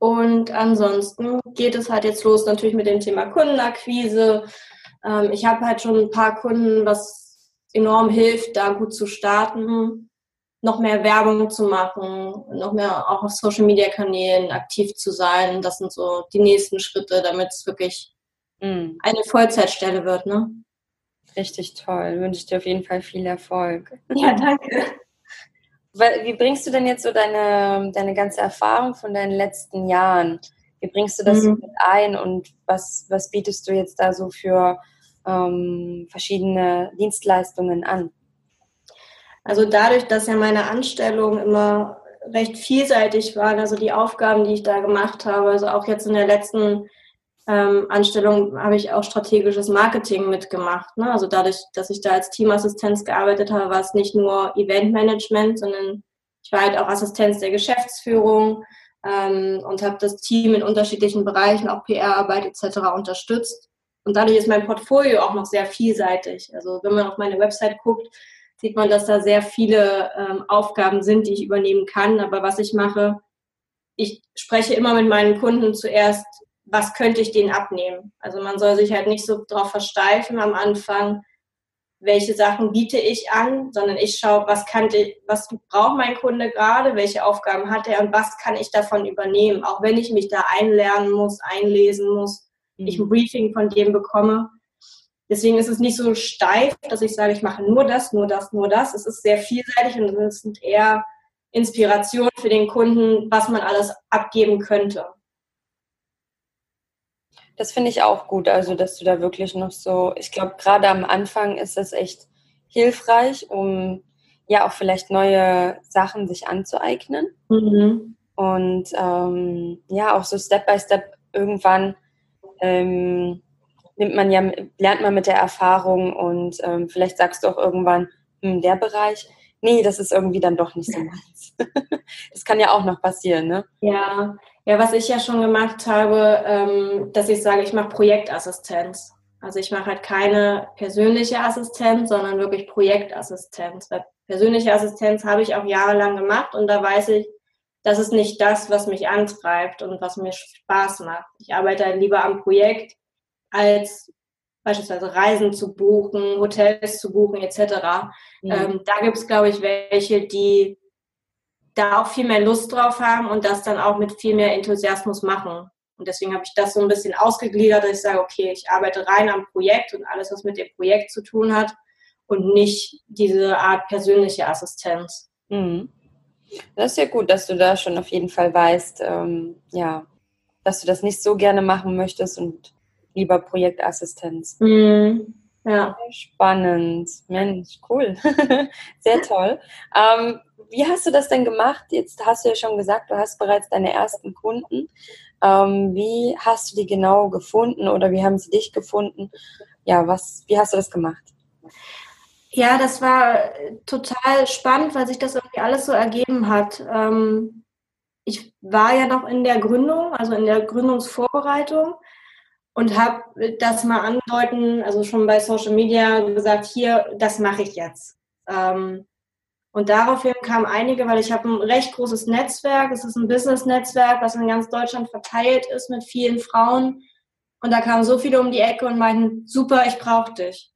Und 0.00 0.50
ansonsten 0.50 1.40
geht 1.54 1.76
es 1.76 1.88
halt 1.88 2.04
jetzt 2.04 2.24
los 2.24 2.44
natürlich 2.44 2.74
mit 2.74 2.86
dem 2.86 2.98
Thema 2.98 3.26
Kundenakquise. 3.26 4.44
Ähm, 5.04 5.30
ich 5.30 5.46
habe 5.46 5.64
halt 5.64 5.80
schon 5.80 5.96
ein 5.96 6.10
paar 6.10 6.34
Kunden, 6.34 6.84
was 6.84 7.52
enorm 7.72 8.10
hilft, 8.10 8.56
da 8.56 8.70
gut 8.70 8.92
zu 8.92 9.06
starten 9.06 10.10
noch 10.64 10.80
mehr 10.80 11.04
Werbung 11.04 11.50
zu 11.50 11.64
machen, 11.64 12.42
noch 12.58 12.72
mehr 12.72 13.10
auch 13.10 13.22
auf 13.22 13.30
Social 13.30 13.66
Media 13.66 13.90
Kanälen 13.90 14.50
aktiv 14.50 14.94
zu 14.94 15.12
sein. 15.12 15.60
Das 15.60 15.76
sind 15.76 15.92
so 15.92 16.24
die 16.32 16.40
nächsten 16.40 16.80
Schritte, 16.80 17.20
damit 17.22 17.48
es 17.52 17.66
wirklich 17.66 18.14
mm. 18.60 18.96
eine 19.02 19.24
Vollzeitstelle 19.28 20.06
wird. 20.06 20.24
Ne? 20.24 20.48
Richtig 21.36 21.74
toll. 21.74 22.18
Wünsche 22.18 22.38
ich 22.40 22.46
dir 22.46 22.56
auf 22.56 22.66
jeden 22.66 22.82
Fall 22.82 23.02
viel 23.02 23.26
Erfolg. 23.26 23.92
Ja, 24.14 24.34
danke. 24.34 24.86
Wie 26.24 26.32
bringst 26.32 26.66
du 26.66 26.70
denn 26.70 26.86
jetzt 26.86 27.02
so 27.02 27.12
deine, 27.12 27.92
deine 27.92 28.14
ganze 28.14 28.40
Erfahrung 28.40 28.94
von 28.94 29.12
deinen 29.12 29.32
letzten 29.32 29.86
Jahren? 29.86 30.40
Wie 30.80 30.88
bringst 30.88 31.20
du 31.20 31.24
das 31.24 31.42
mhm. 31.42 31.58
mit 31.60 31.70
ein 31.76 32.16
und 32.16 32.48
was, 32.64 33.04
was 33.10 33.30
bietest 33.30 33.68
du 33.68 33.74
jetzt 33.74 33.96
da 34.00 34.14
so 34.14 34.30
für 34.30 34.78
ähm, 35.26 36.08
verschiedene 36.10 36.90
Dienstleistungen 36.98 37.84
an? 37.84 38.10
Also 39.44 39.66
dadurch, 39.66 40.04
dass 40.04 40.26
ja 40.26 40.36
meine 40.36 40.70
Anstellungen 40.70 41.38
immer 41.38 42.00
recht 42.32 42.56
vielseitig 42.56 43.36
waren, 43.36 43.60
also 43.60 43.76
die 43.76 43.92
Aufgaben, 43.92 44.44
die 44.44 44.54
ich 44.54 44.62
da 44.62 44.80
gemacht 44.80 45.26
habe, 45.26 45.50
also 45.50 45.68
auch 45.68 45.86
jetzt 45.86 46.06
in 46.06 46.14
der 46.14 46.26
letzten 46.26 46.88
ähm, 47.46 47.86
Anstellung 47.90 48.58
habe 48.58 48.76
ich 48.76 48.92
auch 48.92 49.04
strategisches 49.04 49.68
Marketing 49.68 50.30
mitgemacht. 50.30 50.96
Ne? 50.96 51.12
Also 51.12 51.26
dadurch, 51.26 51.58
dass 51.74 51.90
ich 51.90 52.00
da 52.00 52.12
als 52.12 52.30
Teamassistenz 52.30 53.04
gearbeitet 53.04 53.50
habe, 53.50 53.70
war 53.70 53.80
es 53.80 53.92
nicht 53.92 54.14
nur 54.14 54.56
Eventmanagement, 54.56 55.58
sondern 55.58 56.02
ich 56.42 56.52
war 56.52 56.62
halt 56.62 56.78
auch 56.78 56.88
Assistenz 56.88 57.40
der 57.40 57.50
Geschäftsführung 57.50 58.64
ähm, 59.04 59.62
und 59.62 59.82
habe 59.82 59.98
das 60.00 60.16
Team 60.16 60.54
in 60.54 60.62
unterschiedlichen 60.62 61.24
Bereichen, 61.24 61.68
auch 61.68 61.84
PR-Arbeit 61.84 62.46
etc. 62.46 62.78
unterstützt. 62.94 63.68
Und 64.04 64.16
dadurch 64.16 64.38
ist 64.38 64.48
mein 64.48 64.66
Portfolio 64.66 65.20
auch 65.20 65.34
noch 65.34 65.46
sehr 65.46 65.66
vielseitig. 65.66 66.50
Also 66.54 66.80
wenn 66.82 66.94
man 66.94 67.08
auf 67.08 67.18
meine 67.18 67.38
Website 67.38 67.78
guckt, 67.82 68.08
sieht 68.64 68.76
man, 68.76 68.88
dass 68.88 69.04
da 69.04 69.20
sehr 69.20 69.42
viele 69.42 70.10
ähm, 70.16 70.44
Aufgaben 70.48 71.02
sind, 71.02 71.26
die 71.26 71.34
ich 71.34 71.44
übernehmen 71.44 71.84
kann. 71.84 72.18
Aber 72.18 72.42
was 72.42 72.58
ich 72.58 72.72
mache, 72.72 73.20
ich 73.94 74.22
spreche 74.34 74.72
immer 74.72 74.94
mit 74.94 75.06
meinen 75.06 75.38
Kunden 75.38 75.74
zuerst, 75.74 76.24
was 76.64 76.94
könnte 76.94 77.20
ich 77.20 77.30
denen 77.30 77.50
abnehmen? 77.50 78.14
Also 78.20 78.40
man 78.40 78.58
soll 78.58 78.76
sich 78.76 78.90
halt 78.90 79.06
nicht 79.06 79.26
so 79.26 79.44
darauf 79.48 79.70
versteifen 79.70 80.40
am 80.40 80.54
Anfang, 80.54 81.20
welche 82.00 82.32
Sachen 82.32 82.72
biete 82.72 82.96
ich 82.96 83.30
an, 83.30 83.70
sondern 83.70 83.98
ich 83.98 84.16
schaue, 84.16 84.46
was 84.46 84.64
kann 84.64 84.88
was 85.26 85.46
braucht 85.68 85.98
mein 85.98 86.14
Kunde 86.14 86.50
gerade, 86.50 86.96
welche 86.96 87.22
Aufgaben 87.22 87.70
hat 87.70 87.86
er 87.86 88.00
und 88.00 88.14
was 88.14 88.38
kann 88.38 88.56
ich 88.56 88.70
davon 88.70 89.04
übernehmen, 89.04 89.62
auch 89.62 89.82
wenn 89.82 89.98
ich 89.98 90.10
mich 90.10 90.28
da 90.28 90.42
einlernen 90.58 91.10
muss, 91.10 91.38
einlesen 91.42 92.08
muss, 92.14 92.48
mhm. 92.78 92.86
ich 92.86 92.98
ein 92.98 93.10
Briefing 93.10 93.52
von 93.52 93.68
dem 93.68 93.92
bekomme. 93.92 94.48
Deswegen 95.28 95.56
ist 95.56 95.68
es 95.68 95.78
nicht 95.78 95.96
so 95.96 96.14
steif, 96.14 96.76
dass 96.88 97.00
ich 97.02 97.14
sage, 97.14 97.32
ich 97.32 97.42
mache 97.42 97.62
nur 97.62 97.84
das, 97.84 98.12
nur 98.12 98.26
das, 98.26 98.52
nur 98.52 98.68
das. 98.68 98.94
Es 98.94 99.06
ist 99.06 99.22
sehr 99.22 99.38
vielseitig 99.38 99.96
und 99.96 100.14
es 100.18 100.40
sind 100.40 100.62
eher 100.62 101.04
Inspirationen 101.50 102.30
für 102.36 102.48
den 102.48 102.68
Kunden, 102.68 103.30
was 103.30 103.48
man 103.48 103.62
alles 103.62 103.94
abgeben 104.10 104.58
könnte. 104.58 105.06
Das 107.56 107.72
finde 107.72 107.90
ich 107.90 108.02
auch 108.02 108.26
gut, 108.26 108.48
also 108.48 108.74
dass 108.74 108.98
du 108.98 109.04
da 109.04 109.20
wirklich 109.20 109.54
noch 109.54 109.70
so, 109.70 110.12
ich 110.16 110.32
glaube, 110.32 110.56
gerade 110.58 110.88
am 110.88 111.04
Anfang 111.04 111.56
ist 111.56 111.76
das 111.76 111.92
echt 111.92 112.28
hilfreich, 112.66 113.48
um 113.50 114.02
ja 114.48 114.66
auch 114.66 114.72
vielleicht 114.72 115.10
neue 115.10 115.78
Sachen 115.88 116.26
sich 116.26 116.48
anzueignen. 116.48 117.28
Mhm. 117.48 118.16
Und 118.34 118.88
ähm, 118.94 119.82
ja, 119.88 120.16
auch 120.16 120.24
so 120.24 120.36
Step 120.38 120.66
by 120.66 120.78
Step 120.78 121.14
irgendwann 121.32 121.94
ähm, 122.60 123.42
nimmt 123.96 124.14
man 124.14 124.30
ja, 124.30 124.50
lernt 124.78 125.02
man 125.02 125.14
mit 125.14 125.26
der 125.26 125.36
Erfahrung 125.36 126.14
und 126.14 126.56
ähm, 126.62 126.88
vielleicht 126.88 127.16
sagst 127.16 127.44
du 127.44 127.48
auch 127.48 127.58
irgendwann, 127.58 128.08
hm, 128.42 128.60
der 128.60 128.76
Bereich, 128.76 129.28
nee, 129.60 129.82
das 129.82 129.98
ist 129.98 130.12
irgendwie 130.12 130.40
dann 130.40 130.56
doch 130.56 130.74
nicht 130.74 130.92
so 130.92 130.98
meins. 130.98 131.54
das 132.32 132.44
kann 132.44 132.60
ja 132.60 132.72
auch 132.72 132.84
noch 132.84 133.00
passieren, 133.00 133.48
ne? 133.48 133.64
Ja, 133.80 134.36
ja, 134.66 134.78
was 134.78 134.92
ich 134.92 135.08
ja 135.08 135.20
schon 135.20 135.40
gemacht 135.40 135.86
habe, 135.86 136.42
ähm, 136.46 137.10
dass 137.12 137.28
ich 137.28 137.42
sage, 137.42 137.62
ich 137.62 137.72
mache 137.72 137.90
Projektassistenz. 137.90 139.12
Also 139.40 139.58
ich 139.58 139.70
mache 139.70 139.86
halt 139.86 140.02
keine 140.02 140.68
persönliche 140.76 141.38
Assistenz, 141.38 142.08
sondern 142.08 142.38
wirklich 142.38 142.66
Projektassistenz. 142.66 143.90
Weil 143.90 144.04
persönliche 144.26 144.72
Assistenz 144.72 145.24
habe 145.24 145.42
ich 145.42 145.54
auch 145.54 145.66
jahrelang 145.66 146.16
gemacht 146.16 146.54
und 146.54 146.66
da 146.66 146.82
weiß 146.82 147.08
ich, 147.10 147.28
das 147.82 147.98
ist 147.98 148.12
nicht 148.12 148.40
das, 148.40 148.70
was 148.70 148.86
mich 148.86 149.08
antreibt 149.08 149.82
und 149.82 150.00
was 150.00 150.16
mir 150.16 150.32
Spaß 150.32 151.00
macht. 151.00 151.26
Ich 151.38 151.52
arbeite 151.52 151.84
halt 151.84 152.00
lieber 152.00 152.24
am 152.24 152.42
Projekt 152.42 152.96
als 153.54 154.12
beispielsweise 154.64 155.14
Reisen 155.14 155.52
zu 155.52 155.74
buchen, 155.74 156.40
Hotels 156.40 156.98
zu 156.98 157.12
buchen 157.12 157.42
etc. 157.42 158.10
Mhm. 158.42 158.50
Ähm, 158.50 158.80
da 158.84 159.00
gibt 159.02 159.16
es, 159.16 159.26
glaube 159.26 159.50
ich, 159.50 159.60
welche, 159.60 160.26
die 160.26 160.78
da 161.74 162.02
auch 162.02 162.06
viel 162.06 162.26
mehr 162.26 162.40
Lust 162.40 162.72
drauf 162.72 163.00
haben 163.00 163.28
und 163.28 163.44
das 163.44 163.62
dann 163.62 163.78
auch 163.78 163.98
mit 163.98 164.12
viel 164.20 164.34
mehr 164.34 164.54
Enthusiasmus 164.54 165.22
machen. 165.22 165.68
Und 165.96 166.08
deswegen 166.08 166.32
habe 166.32 166.44
ich 166.44 166.52
das 166.54 166.74
so 166.74 166.80
ein 166.80 166.88
bisschen 166.88 167.14
ausgegliedert, 167.14 167.84
dass 167.84 167.90
ich 167.92 168.02
sage, 168.02 168.20
okay, 168.20 168.52
ich 168.52 168.68
arbeite 168.68 169.06
rein 169.06 169.28
am 169.28 169.46
Projekt 169.52 169.94
und 169.94 170.04
alles, 170.06 170.32
was 170.32 170.44
mit 170.44 170.56
dem 170.56 170.68
Projekt 170.76 171.12
zu 171.12 171.22
tun 171.22 171.54
hat 171.54 171.72
und 172.26 172.54
nicht 172.54 173.02
diese 173.06 173.58
Art 173.58 173.86
persönliche 173.88 174.48
Assistenz. 174.48 175.30
Mhm. 175.48 175.92
Das 176.74 176.92
ist 176.92 176.98
ja 176.98 177.06
gut, 177.06 177.30
dass 177.30 177.46
du 177.46 177.56
da 177.56 177.76
schon 177.76 177.98
auf 177.98 178.08
jeden 178.08 178.28
Fall 178.28 178.52
weißt, 178.52 179.02
ähm, 179.02 179.62
ja, 179.72 180.06
dass 180.62 180.80
du 180.80 180.86
das 180.86 181.02
nicht 181.02 181.22
so 181.22 181.36
gerne 181.36 181.62
machen 181.62 181.96
möchtest 181.96 182.38
und 182.38 182.73
lieber 183.14 183.38
Projektassistenz. 183.38 184.58
Mhm. 184.60 185.34
Ja. 185.64 185.96
Spannend. 186.10 187.08
Mensch, 187.28 187.80
cool. 187.88 188.16
Sehr 189.00 189.22
toll. 189.22 189.58
Ähm, 189.94 190.40
wie 190.70 190.86
hast 190.86 191.06
du 191.06 191.10
das 191.10 191.28
denn 191.28 191.44
gemacht? 191.44 191.86
Jetzt 191.90 192.24
hast 192.24 192.44
du 192.44 192.50
ja 192.50 192.54
schon 192.54 192.76
gesagt, 192.76 193.10
du 193.10 193.16
hast 193.16 193.38
bereits 193.38 193.68
deine 193.70 193.92
ersten 193.92 194.34
Kunden. 194.34 194.88
Ähm, 195.42 195.94
wie 195.94 196.36
hast 196.38 196.72
du 196.72 196.76
die 196.76 196.86
genau 196.86 197.30
gefunden 197.30 197.88
oder 197.88 198.10
wie 198.10 198.22
haben 198.22 198.38
sie 198.38 198.50
dich 198.50 198.72
gefunden? 198.72 199.30
Ja, 199.84 200.06
was, 200.06 200.44
wie 200.48 200.58
hast 200.58 200.72
du 200.72 200.76
das 200.76 200.90
gemacht? 200.90 201.22
Ja, 202.50 202.78
das 202.78 203.02
war 203.02 203.50
total 203.86 204.46
spannend, 204.46 204.94
weil 204.94 205.06
sich 205.06 205.18
das 205.18 205.34
irgendwie 205.34 205.60
alles 205.60 205.86
so 205.86 205.92
ergeben 205.92 206.48
hat. 206.48 206.84
Ähm, 206.92 207.64
ich 208.24 208.54
war 208.60 208.94
ja 208.94 209.06
noch 209.06 209.26
in 209.28 209.44
der 209.44 209.58
Gründung, 209.58 210.14
also 210.14 210.34
in 210.34 210.46
der 210.46 210.60
Gründungsvorbereitung 210.60 211.94
und 212.74 212.98
habe 212.98 213.22
das 213.58 213.84
mal 213.84 214.00
andeuten, 214.00 214.82
also 214.82 215.04
schon 215.04 215.26
bei 215.26 215.40
Social 215.40 215.72
Media 215.72 216.20
gesagt, 216.20 216.66
hier, 216.66 217.06
das 217.16 217.38
mache 217.38 217.62
ich 217.62 217.76
jetzt. 217.76 218.16
Ähm, 218.48 219.06
und 219.72 219.88
daraufhin 219.88 220.34
kamen 220.42 220.66
einige, 220.66 221.06
weil 221.06 221.18
ich 221.18 221.32
habe 221.32 221.48
ein 221.48 221.62
recht 221.62 221.94
großes 221.94 222.26
Netzwerk, 222.26 222.92
es 222.92 223.04
ist 223.04 223.16
ein 223.16 223.28
Business-Netzwerk, 223.28 224.22
was 224.22 224.34
in 224.34 224.46
ganz 224.46 224.68
Deutschland 224.68 225.10
verteilt 225.10 225.66
ist 225.74 225.90
mit 225.90 226.04
vielen 226.04 226.38
Frauen. 226.38 227.02
Und 227.60 227.72
da 227.72 227.80
kamen 227.80 228.04
so 228.04 228.18
viele 228.18 228.40
um 228.40 228.52
die 228.52 228.60
Ecke 228.60 228.86
und 228.86 228.98
meinten, 228.98 229.46
super, 229.46 229.84
ich 229.86 229.98
brauche 229.98 230.32
dich. 230.34 230.72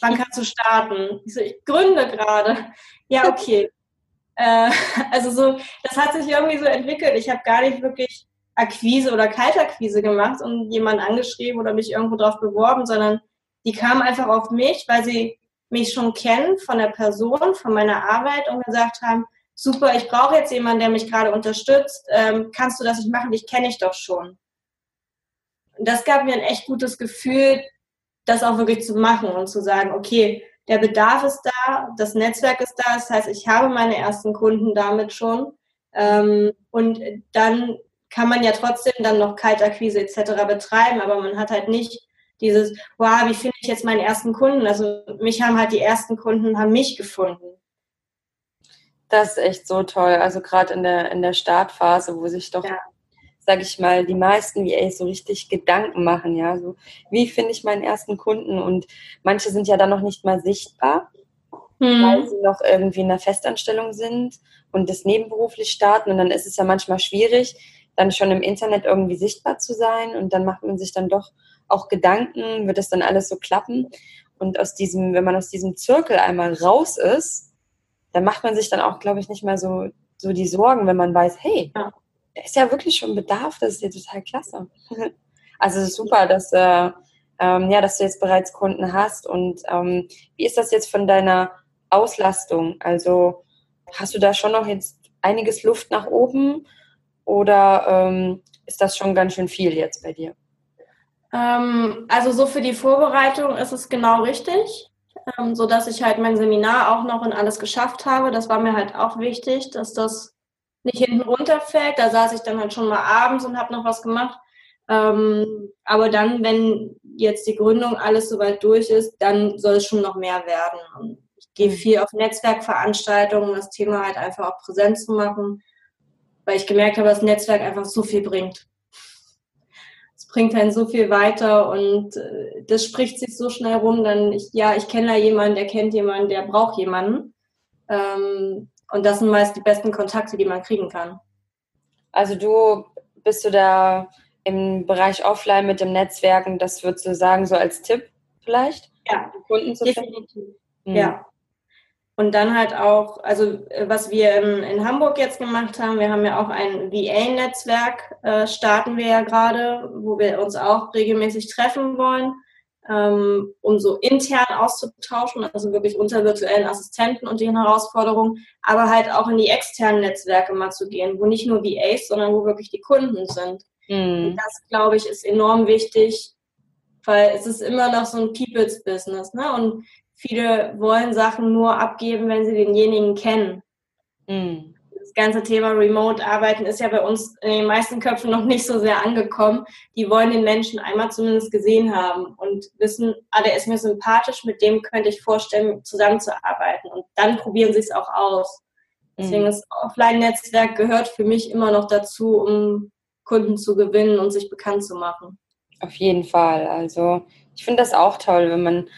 Wann 0.00 0.16
kannst 0.16 0.38
du 0.38 0.44
starten? 0.44 1.20
Ich 1.24 1.34
so, 1.34 1.40
ich 1.40 1.64
gründe 1.64 2.08
gerade. 2.08 2.72
Ja, 3.08 3.28
okay. 3.28 3.70
äh, 4.36 4.70
also 5.10 5.30
so, 5.30 5.58
das 5.82 5.96
hat 5.96 6.12
sich 6.12 6.28
irgendwie 6.28 6.58
so 6.58 6.64
entwickelt. 6.64 7.14
Ich 7.16 7.28
habe 7.28 7.40
gar 7.44 7.62
nicht 7.62 7.82
wirklich 7.82 8.27
Akquise 8.58 9.12
oder 9.12 9.28
Kaltakquise 9.28 10.02
gemacht 10.02 10.42
und 10.42 10.70
jemanden 10.72 11.00
angeschrieben 11.00 11.60
oder 11.60 11.72
mich 11.72 11.92
irgendwo 11.92 12.16
drauf 12.16 12.40
beworben, 12.40 12.86
sondern 12.86 13.20
die 13.64 13.72
kamen 13.72 14.02
einfach 14.02 14.26
auf 14.26 14.50
mich, 14.50 14.84
weil 14.88 15.04
sie 15.04 15.38
mich 15.70 15.92
schon 15.92 16.12
kennen 16.12 16.58
von 16.58 16.78
der 16.78 16.88
Person, 16.88 17.54
von 17.54 17.72
meiner 17.72 18.10
Arbeit 18.10 18.48
und 18.48 18.64
gesagt 18.64 19.00
haben, 19.02 19.26
super, 19.54 19.94
ich 19.94 20.08
brauche 20.08 20.34
jetzt 20.34 20.50
jemanden, 20.52 20.80
der 20.80 20.88
mich 20.88 21.10
gerade 21.10 21.32
unterstützt. 21.32 22.06
Ähm, 22.10 22.50
kannst 22.54 22.80
du 22.80 22.84
das 22.84 22.98
nicht 22.98 23.12
machen? 23.12 23.32
Ich 23.32 23.46
kenne 23.46 23.68
dich 23.68 23.78
doch 23.78 23.94
schon. 23.94 24.38
Und 25.76 25.86
das 25.86 26.04
gab 26.04 26.24
mir 26.24 26.34
ein 26.34 26.40
echt 26.40 26.66
gutes 26.66 26.98
Gefühl, 26.98 27.62
das 28.24 28.42
auch 28.42 28.58
wirklich 28.58 28.84
zu 28.84 28.94
machen 28.94 29.28
und 29.28 29.46
zu 29.46 29.62
sagen, 29.62 29.92
okay, 29.92 30.44
der 30.66 30.78
Bedarf 30.78 31.22
ist 31.22 31.40
da, 31.44 31.88
das 31.96 32.14
Netzwerk 32.14 32.60
ist 32.60 32.74
da, 32.76 32.94
das 32.94 33.08
heißt, 33.08 33.28
ich 33.28 33.46
habe 33.46 33.68
meine 33.68 33.96
ersten 33.96 34.32
Kunden 34.32 34.74
damit 34.74 35.12
schon. 35.12 35.52
Ähm, 35.92 36.52
und 36.70 37.00
dann 37.32 37.78
kann 38.10 38.28
man 38.28 38.42
ja 38.42 38.52
trotzdem 38.52 38.94
dann 39.00 39.18
noch 39.18 39.36
Kaltakquise 39.36 40.00
etc. 40.00 40.44
betreiben, 40.46 41.00
aber 41.00 41.20
man 41.20 41.38
hat 41.38 41.50
halt 41.50 41.68
nicht 41.68 42.08
dieses, 42.40 42.78
wow, 42.98 43.26
wie 43.26 43.34
finde 43.34 43.56
ich 43.60 43.68
jetzt 43.68 43.84
meinen 43.84 44.00
ersten 44.00 44.32
Kunden? 44.32 44.66
Also 44.66 45.02
mich 45.20 45.42
haben 45.42 45.58
halt 45.58 45.72
die 45.72 45.80
ersten 45.80 46.16
Kunden, 46.16 46.58
haben 46.58 46.72
mich 46.72 46.96
gefunden. 46.96 47.58
Das 49.08 49.30
ist 49.30 49.38
echt 49.38 49.66
so 49.66 49.82
toll. 49.82 50.14
Also 50.14 50.40
gerade 50.40 50.74
in 50.74 50.82
der, 50.82 51.10
in 51.10 51.22
der 51.22 51.32
Startphase, 51.32 52.16
wo 52.16 52.28
sich 52.28 52.50
doch, 52.50 52.64
ja. 52.64 52.78
sage 53.40 53.62
ich 53.62 53.78
mal, 53.78 54.04
die 54.04 54.14
meisten 54.14 54.66
VAs 54.66 54.98
so 54.98 55.06
richtig 55.06 55.48
Gedanken 55.48 56.04
machen, 56.04 56.36
ja, 56.36 56.58
so 56.58 56.76
wie 57.10 57.28
finde 57.28 57.50
ich 57.52 57.64
meinen 57.64 57.82
ersten 57.82 58.16
Kunden? 58.16 58.58
Und 58.58 58.86
manche 59.22 59.50
sind 59.50 59.66
ja 59.66 59.76
dann 59.76 59.90
noch 59.90 60.02
nicht 60.02 60.24
mal 60.24 60.40
sichtbar, 60.40 61.10
hm. 61.80 62.02
weil 62.02 62.28
sie 62.28 62.40
noch 62.42 62.60
irgendwie 62.60 63.00
in 63.00 63.10
einer 63.10 63.18
Festanstellung 63.18 63.94
sind 63.94 64.38
und 64.70 64.90
das 64.90 65.04
nebenberuflich 65.04 65.70
starten. 65.70 66.10
Und 66.10 66.18
dann 66.18 66.30
ist 66.30 66.46
es 66.46 66.56
ja 66.56 66.64
manchmal 66.64 66.98
schwierig, 66.98 67.56
dann 67.98 68.12
schon 68.12 68.30
im 68.30 68.42
Internet 68.42 68.84
irgendwie 68.84 69.16
sichtbar 69.16 69.58
zu 69.58 69.74
sein 69.74 70.14
und 70.14 70.32
dann 70.32 70.44
macht 70.44 70.62
man 70.62 70.78
sich 70.78 70.92
dann 70.92 71.08
doch 71.08 71.32
auch 71.66 71.88
Gedanken, 71.88 72.68
wird 72.68 72.78
das 72.78 72.88
dann 72.88 73.02
alles 73.02 73.28
so 73.28 73.36
klappen? 73.36 73.90
Und 74.38 74.60
aus 74.60 74.76
diesem, 74.76 75.14
wenn 75.14 75.24
man 75.24 75.34
aus 75.34 75.50
diesem 75.50 75.76
Zirkel 75.76 76.16
einmal 76.16 76.54
raus 76.54 76.96
ist, 76.96 77.52
dann 78.12 78.22
macht 78.22 78.44
man 78.44 78.54
sich 78.54 78.70
dann 78.70 78.80
auch, 78.80 79.00
glaube 79.00 79.18
ich, 79.18 79.28
nicht 79.28 79.42
mehr 79.42 79.58
so, 79.58 79.88
so 80.16 80.32
die 80.32 80.46
Sorgen, 80.46 80.86
wenn 80.86 80.96
man 80.96 81.12
weiß, 81.12 81.38
hey, 81.40 81.72
ja. 81.74 81.92
da 82.36 82.42
ist 82.42 82.54
ja 82.54 82.70
wirklich 82.70 82.96
schon 82.96 83.16
Bedarf, 83.16 83.58
das 83.60 83.74
ist 83.74 83.82
ja 83.82 83.88
total 83.88 84.22
klasse. 84.22 84.68
also 85.58 85.84
super, 85.84 86.28
dass, 86.28 86.52
äh, 86.52 86.90
ähm, 87.40 87.68
ja, 87.68 87.80
dass 87.80 87.98
du 87.98 88.04
jetzt 88.04 88.20
bereits 88.20 88.52
Kunden 88.52 88.92
hast. 88.92 89.26
Und 89.26 89.60
ähm, 89.68 90.06
wie 90.36 90.46
ist 90.46 90.56
das 90.56 90.70
jetzt 90.70 90.88
von 90.88 91.08
deiner 91.08 91.50
Auslastung? 91.90 92.76
Also 92.78 93.44
hast 93.92 94.14
du 94.14 94.20
da 94.20 94.34
schon 94.34 94.52
noch 94.52 94.68
jetzt 94.68 95.00
einiges 95.20 95.64
Luft 95.64 95.90
nach 95.90 96.06
oben? 96.06 96.64
Oder 97.28 97.84
ähm, 97.86 98.42
ist 98.64 98.80
das 98.80 98.96
schon 98.96 99.14
ganz 99.14 99.34
schön 99.34 99.48
viel 99.48 99.74
jetzt 99.74 100.02
bei 100.02 100.14
dir? 100.14 100.34
Ähm, 101.30 102.06
also 102.08 102.32
so 102.32 102.46
für 102.46 102.62
die 102.62 102.72
Vorbereitung 102.72 103.54
ist 103.58 103.72
es 103.72 103.90
genau 103.90 104.22
richtig, 104.22 104.90
ähm, 105.38 105.54
so 105.54 105.66
dass 105.66 105.88
ich 105.88 106.02
halt 106.02 106.16
mein 106.16 106.38
Seminar 106.38 106.90
auch 106.90 107.04
noch 107.04 107.22
in 107.26 107.34
alles 107.34 107.58
geschafft 107.58 108.06
habe. 108.06 108.30
Das 108.30 108.48
war 108.48 108.60
mir 108.60 108.72
halt 108.72 108.94
auch 108.94 109.18
wichtig, 109.18 109.70
dass 109.72 109.92
das 109.92 110.34
nicht 110.84 111.04
hinten 111.04 111.20
runterfällt. 111.20 111.98
Da 111.98 112.08
saß 112.08 112.32
ich 112.32 112.40
dann 112.40 112.58
halt 112.58 112.72
schon 112.72 112.88
mal 112.88 113.04
abends 113.04 113.44
und 113.44 113.58
habe 113.58 113.74
noch 113.74 113.84
was 113.84 114.00
gemacht. 114.00 114.38
Ähm, 114.88 115.68
aber 115.84 116.08
dann, 116.08 116.42
wenn 116.42 116.96
jetzt 117.18 117.46
die 117.46 117.56
Gründung 117.56 117.96
alles 117.96 118.30
soweit 118.30 118.64
durch 118.64 118.88
ist, 118.88 119.18
dann 119.18 119.58
soll 119.58 119.74
es 119.74 119.84
schon 119.84 120.00
noch 120.00 120.16
mehr 120.16 120.46
werden. 120.46 121.18
Ich 121.36 121.52
gehe 121.52 121.68
mhm. 121.68 121.74
viel 121.74 121.98
auf 121.98 122.10
Netzwerkveranstaltungen, 122.14 123.50
um 123.50 123.54
das 123.54 123.68
Thema 123.68 124.06
halt 124.06 124.16
einfach 124.16 124.48
auch 124.48 124.64
präsent 124.64 124.98
zu 124.98 125.12
machen 125.12 125.62
weil 126.48 126.56
ich 126.56 126.66
gemerkt 126.66 126.96
habe, 126.96 127.06
dass 127.06 127.18
das 127.18 127.26
Netzwerk 127.26 127.60
einfach 127.60 127.84
so 127.84 128.02
viel 128.02 128.22
bringt. 128.22 128.66
Es 130.16 130.26
bringt 130.26 130.54
einen 130.54 130.72
so 130.72 130.86
viel 130.86 131.10
weiter 131.10 131.68
und 131.68 132.16
äh, 132.16 132.64
das 132.66 132.86
spricht 132.86 133.18
sich 133.18 133.36
so 133.36 133.50
schnell 133.50 133.76
rum, 133.76 134.02
dann 134.02 134.32
ich, 134.32 134.48
ja, 134.52 134.74
ich 134.74 134.88
kenne 134.88 135.08
da 135.08 135.14
jemanden, 135.16 135.56
der 135.56 135.66
kennt 135.66 135.92
jemanden, 135.92 136.30
der 136.30 136.46
braucht 136.46 136.78
jemanden. 136.78 137.34
Ähm, 137.90 138.70
und 138.90 139.04
das 139.04 139.18
sind 139.18 139.28
meist 139.28 139.56
die 139.56 139.60
besten 139.60 139.92
Kontakte, 139.92 140.38
die 140.38 140.46
man 140.46 140.62
kriegen 140.62 140.88
kann. 140.88 141.20
Also 142.12 142.34
du 142.34 142.86
bist 143.16 143.44
du 143.44 143.50
da 143.50 144.08
im 144.44 144.86
Bereich 144.86 145.26
Offline 145.26 145.66
mit 145.66 145.80
dem 145.80 145.92
Netzwerken, 145.92 146.58
das 146.58 146.82
würdest 146.82 147.04
du 147.04 147.14
sagen, 147.14 147.44
so 147.44 147.56
als 147.56 147.82
Tipp 147.82 148.08
vielleicht? 148.40 148.90
Ja, 149.06 149.30
Kunden 149.48 149.76
zu 149.76 149.84
definitiv. 149.84 150.44
Mhm. 150.86 150.96
Ja, 150.96 151.26
und 152.18 152.32
dann 152.32 152.58
halt 152.58 152.74
auch, 152.74 153.22
also 153.22 153.44
äh, 153.70 153.88
was 153.88 154.10
wir 154.10 154.42
in, 154.42 154.64
in 154.64 154.84
Hamburg 154.84 155.18
jetzt 155.18 155.38
gemacht 155.38 155.78
haben, 155.78 156.00
wir 156.00 156.10
haben 156.10 156.24
ja 156.24 156.42
auch 156.42 156.48
ein 156.48 156.90
VA-Netzwerk, 156.90 158.16
äh, 158.24 158.44
starten 158.48 158.96
wir 158.96 159.06
ja 159.06 159.20
gerade, 159.20 159.88
wo 159.94 160.18
wir 160.18 160.42
uns 160.42 160.56
auch 160.56 160.92
regelmäßig 160.94 161.48
treffen 161.54 161.96
wollen, 161.96 162.34
ähm, 162.88 163.54
um 163.60 163.78
so 163.78 163.98
intern 163.98 164.58
auszutauschen, 164.58 165.44
also 165.44 165.70
wirklich 165.70 165.96
unter 165.96 166.24
virtuellen 166.24 166.66
Assistenten 166.66 167.28
und 167.28 167.40
den 167.40 167.56
Herausforderungen, 167.56 168.44
aber 168.62 168.90
halt 168.90 169.08
auch 169.12 169.28
in 169.28 169.38
die 169.38 169.48
externen 169.48 170.00
Netzwerke 170.00 170.52
mal 170.54 170.72
zu 170.72 170.88
gehen, 170.88 171.20
wo 171.20 171.26
nicht 171.26 171.46
nur 171.46 171.62
VAs, 171.62 172.08
sondern 172.08 172.32
wo 172.32 172.44
wirklich 172.44 172.70
die 172.70 172.80
Kunden 172.80 173.26
sind. 173.26 173.62
Mhm. 173.86 174.34
Das, 174.36 174.66
glaube 174.68 174.96
ich, 174.96 175.06
ist 175.06 175.24
enorm 175.24 175.68
wichtig, 175.68 176.32
weil 177.04 177.30
es 177.36 177.46
ist 177.46 177.62
immer 177.62 177.92
noch 177.92 178.06
so 178.06 178.18
ein 178.18 178.32
People's 178.32 178.82
Business. 178.82 179.32
Ne? 179.34 179.52
Und 179.52 179.84
viele 180.18 180.74
wollen 180.78 181.14
Sachen 181.14 181.52
nur 181.52 181.78
abgeben, 181.78 182.28
wenn 182.28 182.44
sie 182.44 182.52
denjenigen 182.52 183.14
kennen. 183.14 183.62
Mhm. 184.26 184.74
Das 184.98 185.14
ganze 185.14 185.42
Thema 185.42 185.70
Remote-Arbeiten 185.70 186.66
ist 186.66 186.80
ja 186.80 186.88
bei 186.88 187.00
uns 187.00 187.36
in 187.40 187.50
den 187.50 187.66
meisten 187.66 188.00
Köpfen 188.00 188.30
noch 188.30 188.44
nicht 188.44 188.66
so 188.66 188.78
sehr 188.78 189.04
angekommen. 189.04 189.64
Die 189.96 190.10
wollen 190.10 190.32
den 190.32 190.44
Menschen 190.44 190.80
einmal 190.80 191.10
zumindest 191.10 191.50
gesehen 191.50 191.94
haben 191.94 192.34
und 192.36 192.66
wissen, 192.78 193.14
ah, 193.30 193.42
der 193.42 193.56
ist 193.56 193.68
mir 193.68 193.78
sympathisch, 193.78 194.44
mit 194.44 194.60
dem 194.60 194.82
könnte 194.82 195.08
ich 195.08 195.22
vorstellen, 195.22 195.82
zusammenzuarbeiten. 195.84 196.90
Und 196.90 197.04
dann 197.14 197.36
probieren 197.36 197.72
sie 197.72 197.78
es 197.78 197.92
auch 197.92 198.08
aus. 198.12 198.62
Deswegen 199.16 199.44
das 199.44 199.64
Offline-Netzwerk 199.70 200.76
gehört 200.76 201.08
für 201.08 201.24
mich 201.24 201.50
immer 201.50 201.70
noch 201.70 201.86
dazu, 201.86 202.36
um 202.36 202.92
Kunden 203.24 203.56
zu 203.56 203.76
gewinnen 203.76 204.18
und 204.18 204.30
sich 204.30 204.50
bekannt 204.50 204.84
zu 204.84 204.94
machen. 204.94 205.38
Auf 205.80 205.94
jeden 205.94 206.24
Fall. 206.24 206.66
Also 206.66 207.22
ich 207.56 207.64
finde 207.64 207.82
das 207.82 207.94
auch 207.94 208.18
toll, 208.18 208.50
wenn 208.50 208.62
man 208.62 208.88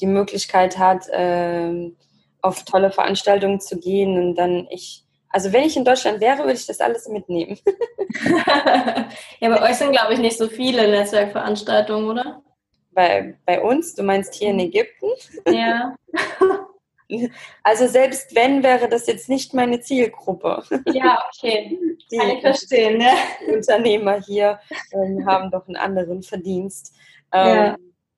die 0.00 0.06
Möglichkeit 0.06 0.78
hat, 0.78 1.08
äh, 1.08 1.92
auf 2.42 2.64
tolle 2.64 2.90
Veranstaltungen 2.90 3.60
zu 3.60 3.78
gehen 3.78 4.16
und 4.18 4.34
dann 4.34 4.66
ich, 4.70 5.04
also 5.28 5.52
wenn 5.52 5.64
ich 5.64 5.76
in 5.76 5.84
Deutschland 5.84 6.20
wäre, 6.20 6.38
würde 6.38 6.54
ich 6.54 6.66
das 6.66 6.80
alles 6.80 7.08
mitnehmen. 7.08 7.58
ja, 9.40 9.48
bei 9.48 9.70
euch 9.70 9.76
sind, 9.76 9.92
glaube 9.92 10.14
ich, 10.14 10.18
nicht 10.18 10.38
so 10.38 10.48
viele 10.48 10.88
Netzwerkveranstaltungen, 10.88 12.10
oder? 12.10 12.42
Bei, 12.92 13.36
bei 13.46 13.62
uns, 13.62 13.94
du 13.94 14.02
meinst 14.02 14.34
hier 14.34 14.50
in 14.50 14.60
Ägypten? 14.60 15.06
Ja. 15.46 15.94
Also 17.62 17.88
selbst 17.88 18.34
wenn, 18.34 18.62
wäre 18.62 18.88
das 18.88 19.06
jetzt 19.06 19.28
nicht 19.28 19.52
meine 19.52 19.80
Zielgruppe. 19.80 20.62
Ja, 20.86 21.20
okay. 21.34 21.78
Die 22.10 22.16
Kann 22.16 22.30
ich 22.30 22.40
verstehen, 22.40 22.98
ne? 22.98 23.10
Unternehmer 23.52 24.20
hier 24.20 24.60
ähm, 24.92 25.26
haben 25.26 25.50
doch 25.50 25.66
einen 25.66 25.76
anderen 25.76 26.22
Verdienst. 26.22 26.94
Ähm, 27.32 27.56
ja. 27.56 27.76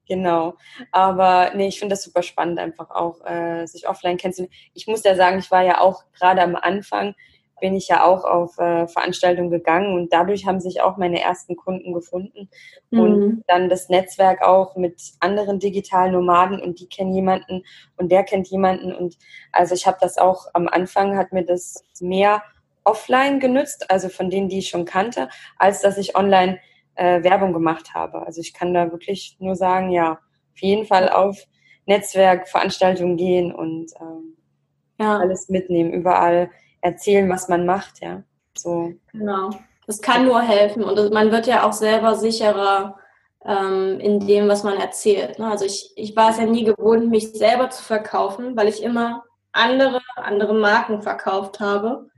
Genau. 0.09 0.55
Aber 0.91 1.53
nee, 1.55 1.69
ich 1.69 1.79
finde 1.79 1.95
das 1.95 2.03
super 2.03 2.23
spannend, 2.23 2.59
einfach 2.59 2.91
auch 2.91 3.25
äh, 3.25 3.67
sich 3.67 3.89
offline 3.89 4.17
kennenzulernen. 4.17 4.55
Ich 4.75 4.87
muss 4.87 5.05
ja 5.05 5.15
sagen, 5.15 5.39
ich 5.39 5.51
war 5.51 5.63
ja 5.63 5.81
auch 5.81 6.05
gerade 6.13 6.43
am 6.43 6.57
Anfang 6.57 7.15
bin 7.63 7.77
ich 7.77 7.87
ja 7.87 8.05
auch 8.05 8.25
auf 8.25 8.59
äh, 8.59 8.89
Veranstaltungen 8.89 9.49
gegangen 9.49 9.95
und 9.95 10.13
dadurch 10.13 10.47
haben 10.47 10.59
sich 10.59 10.83
auch 10.83 10.97
meine 10.97 11.21
ersten 11.21 11.57
Kunden 11.57 11.95
gefunden 11.95 12.51
mhm. 12.91 13.01
und 13.01 13.45
dann 13.47 13.69
das 13.69 13.89
Netzwerk 13.89 14.43
auch 14.43 14.75
mit 14.75 15.01
anderen 15.21 15.61
digitalen 15.61 16.13
Nomaden 16.13 16.61
und 16.61 16.81
die 16.81 16.89
kennen 16.89 17.15
jemanden 17.15 17.63
und 17.97 18.11
der 18.11 18.25
kennt 18.25 18.49
jemanden 18.49 18.93
und 18.93 19.17
also 19.53 19.77
ich 19.77 19.87
habe 19.87 19.97
das 20.01 20.19
auch 20.19 20.49
am 20.55 20.67
Anfang 20.67 21.17
hat 21.17 21.33
mir 21.33 21.45
das 21.45 21.85
mehr 22.01 22.43
offline 22.83 23.39
genützt, 23.39 23.91
also 23.93 24.09
von 24.09 24.29
denen, 24.29 24.49
die 24.49 24.59
ich 24.59 24.69
schon 24.69 24.85
kannte, 24.85 25.29
als 25.57 25.81
dass 25.81 25.99
ich 25.99 26.17
online 26.17 26.59
äh, 26.95 27.23
Werbung 27.23 27.53
gemacht 27.53 27.95
habe. 27.95 28.27
Also 28.27 28.41
ich 28.41 28.53
kann 28.53 28.75
da 28.75 28.91
wirklich 28.91 29.37
nur 29.39 29.57
sagen, 29.57 29.91
ja, 29.91 30.13
auf 30.13 30.61
jeden 30.61 30.87
Fall 30.87 31.09
auf 31.09 31.39
Netzwerkveranstaltungen 31.87 33.17
gehen 33.17 33.53
und 33.53 33.93
ähm, 34.01 34.37
ja. 34.99 35.19
alles 35.19 35.49
mitnehmen, 35.49 35.93
überall 35.93 36.51
erzählen, 36.81 37.29
was 37.29 37.49
man 37.49 37.67
macht, 37.67 38.01
ja. 38.03 38.23
So. 38.57 38.93
Genau. 39.13 39.51
Das 39.87 40.01
kann 40.01 40.27
nur 40.27 40.41
helfen 40.43 40.85
und 40.85 41.13
man 41.13 41.33
wird 41.33 41.47
ja 41.47 41.67
auch 41.67 41.73
selber 41.73 42.15
sicherer 42.15 42.97
ähm, 43.45 43.99
in 43.99 44.21
dem, 44.27 44.49
was 44.49 44.63
man 44.63 44.77
erzählt. 44.79 45.39
Ne? 45.39 45.51
Also 45.51 45.65
ich, 45.65 45.93
ich 45.97 46.15
war 46.15 46.31
es 46.31 46.39
ja 46.39 46.45
nie 46.45 46.65
gewohnt, 46.65 47.11
mich 47.11 47.33
selber 47.33 47.71
zu 47.71 47.83
verkaufen, 47.83 48.57
weil 48.57 48.69
ich 48.69 48.83
immer 48.83 49.25
andere, 49.53 50.01
andere 50.17 50.55
Marken 50.55 51.03
verkauft 51.03 51.61
habe. 51.61 52.09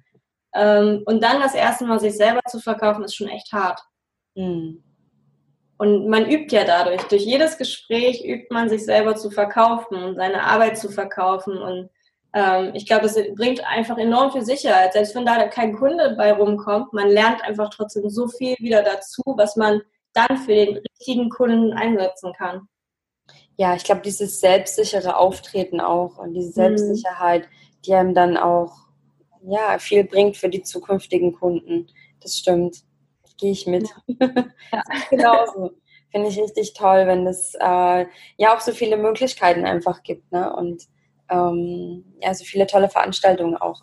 Ähm, 0.55 1.03
und 1.07 1.23
dann 1.23 1.41
das 1.41 1.55
erste 1.55 1.85
Mal 1.85 1.99
sich 2.01 2.17
selber 2.17 2.41
zu 2.49 2.61
verkaufen, 2.61 3.05
ist 3.05 3.17
schon 3.17 3.29
echt 3.29 3.53
hart. 3.53 3.81
Mhm. 4.35 4.83
Und 5.77 6.09
man 6.09 6.31
übt 6.31 6.55
ja 6.55 6.65
dadurch. 6.65 7.03
Durch 7.05 7.25
jedes 7.25 7.59
Gespräch 7.59 8.25
übt 8.25 8.47
man 8.51 8.69
sich 8.69 8.85
selber 8.85 9.17
zu 9.17 9.31
verkaufen 9.31 9.97
und 10.03 10.15
seine 10.15 10.43
Arbeit 10.43 10.79
zu 10.79 10.89
verkaufen 10.89 11.59
und 11.59 11.91
ähm, 12.35 12.73
ich 12.75 12.85
glaube, 12.85 13.03
das 13.03 13.17
bringt 13.37 13.65
einfach 13.65 13.97
enorm 13.97 14.33
viel 14.33 14.45
Sicherheit. 14.45 14.93
Selbst 14.93 15.15
wenn 15.15 15.25
da 15.25 15.47
kein 15.47 15.77
Kunde 15.77 16.15
bei 16.19 16.33
rumkommt, 16.33 16.93
man 16.93 17.09
lernt 17.09 17.43
einfach 17.43 17.71
trotzdem 17.71 18.11
so 18.11 18.29
viel 18.29 18.57
wieder 18.59 18.83
dazu, 18.83 19.23
was 19.25 19.57
man 19.57 19.81
dann 20.13 20.37
für 20.39 20.53
den 20.53 20.77
richtigen 20.79 21.31
Kunden 21.31 21.73
einsetzen 21.73 22.33
kann. 22.37 22.69
Ja, 23.57 23.75
ich 23.77 23.85
glaube, 23.85 24.01
dieses 24.01 24.41
selbstsichere 24.41 25.17
Auftreten 25.17 25.81
auch 25.81 26.19
und 26.19 26.35
diese 26.35 26.49
mhm. 26.49 26.77
Selbstsicherheit, 26.77 27.49
die 27.87 27.95
einem 27.95 28.15
dann 28.15 28.37
auch 28.37 28.73
ja, 29.47 29.79
viel 29.79 30.05
bringt 30.05 30.37
für 30.37 30.49
die 30.49 30.63
zukünftigen 30.63 31.33
Kunden. 31.35 31.87
Das 32.21 32.37
stimmt. 32.37 32.79
Gehe 33.39 33.53
ich 33.53 33.67
mit. 33.67 33.89
Ja. 34.73 34.83
Genauso. 35.11 35.73
Finde 36.11 36.29
ich 36.29 36.41
richtig 36.41 36.75
toll, 36.75 37.07
wenn 37.07 37.27
es 37.27 37.55
äh, 37.55 38.07
ja 38.37 38.55
auch 38.55 38.61
so 38.61 38.73
viele 38.73 38.97
Möglichkeiten 38.97 39.65
einfach 39.65 40.03
gibt. 40.03 40.31
Ne? 40.33 40.55
Und 40.55 40.85
ähm, 41.29 42.05
ja, 42.21 42.35
so 42.35 42.45
viele 42.45 42.67
tolle 42.67 42.89
Veranstaltungen 42.89 43.57
auch. 43.57 43.83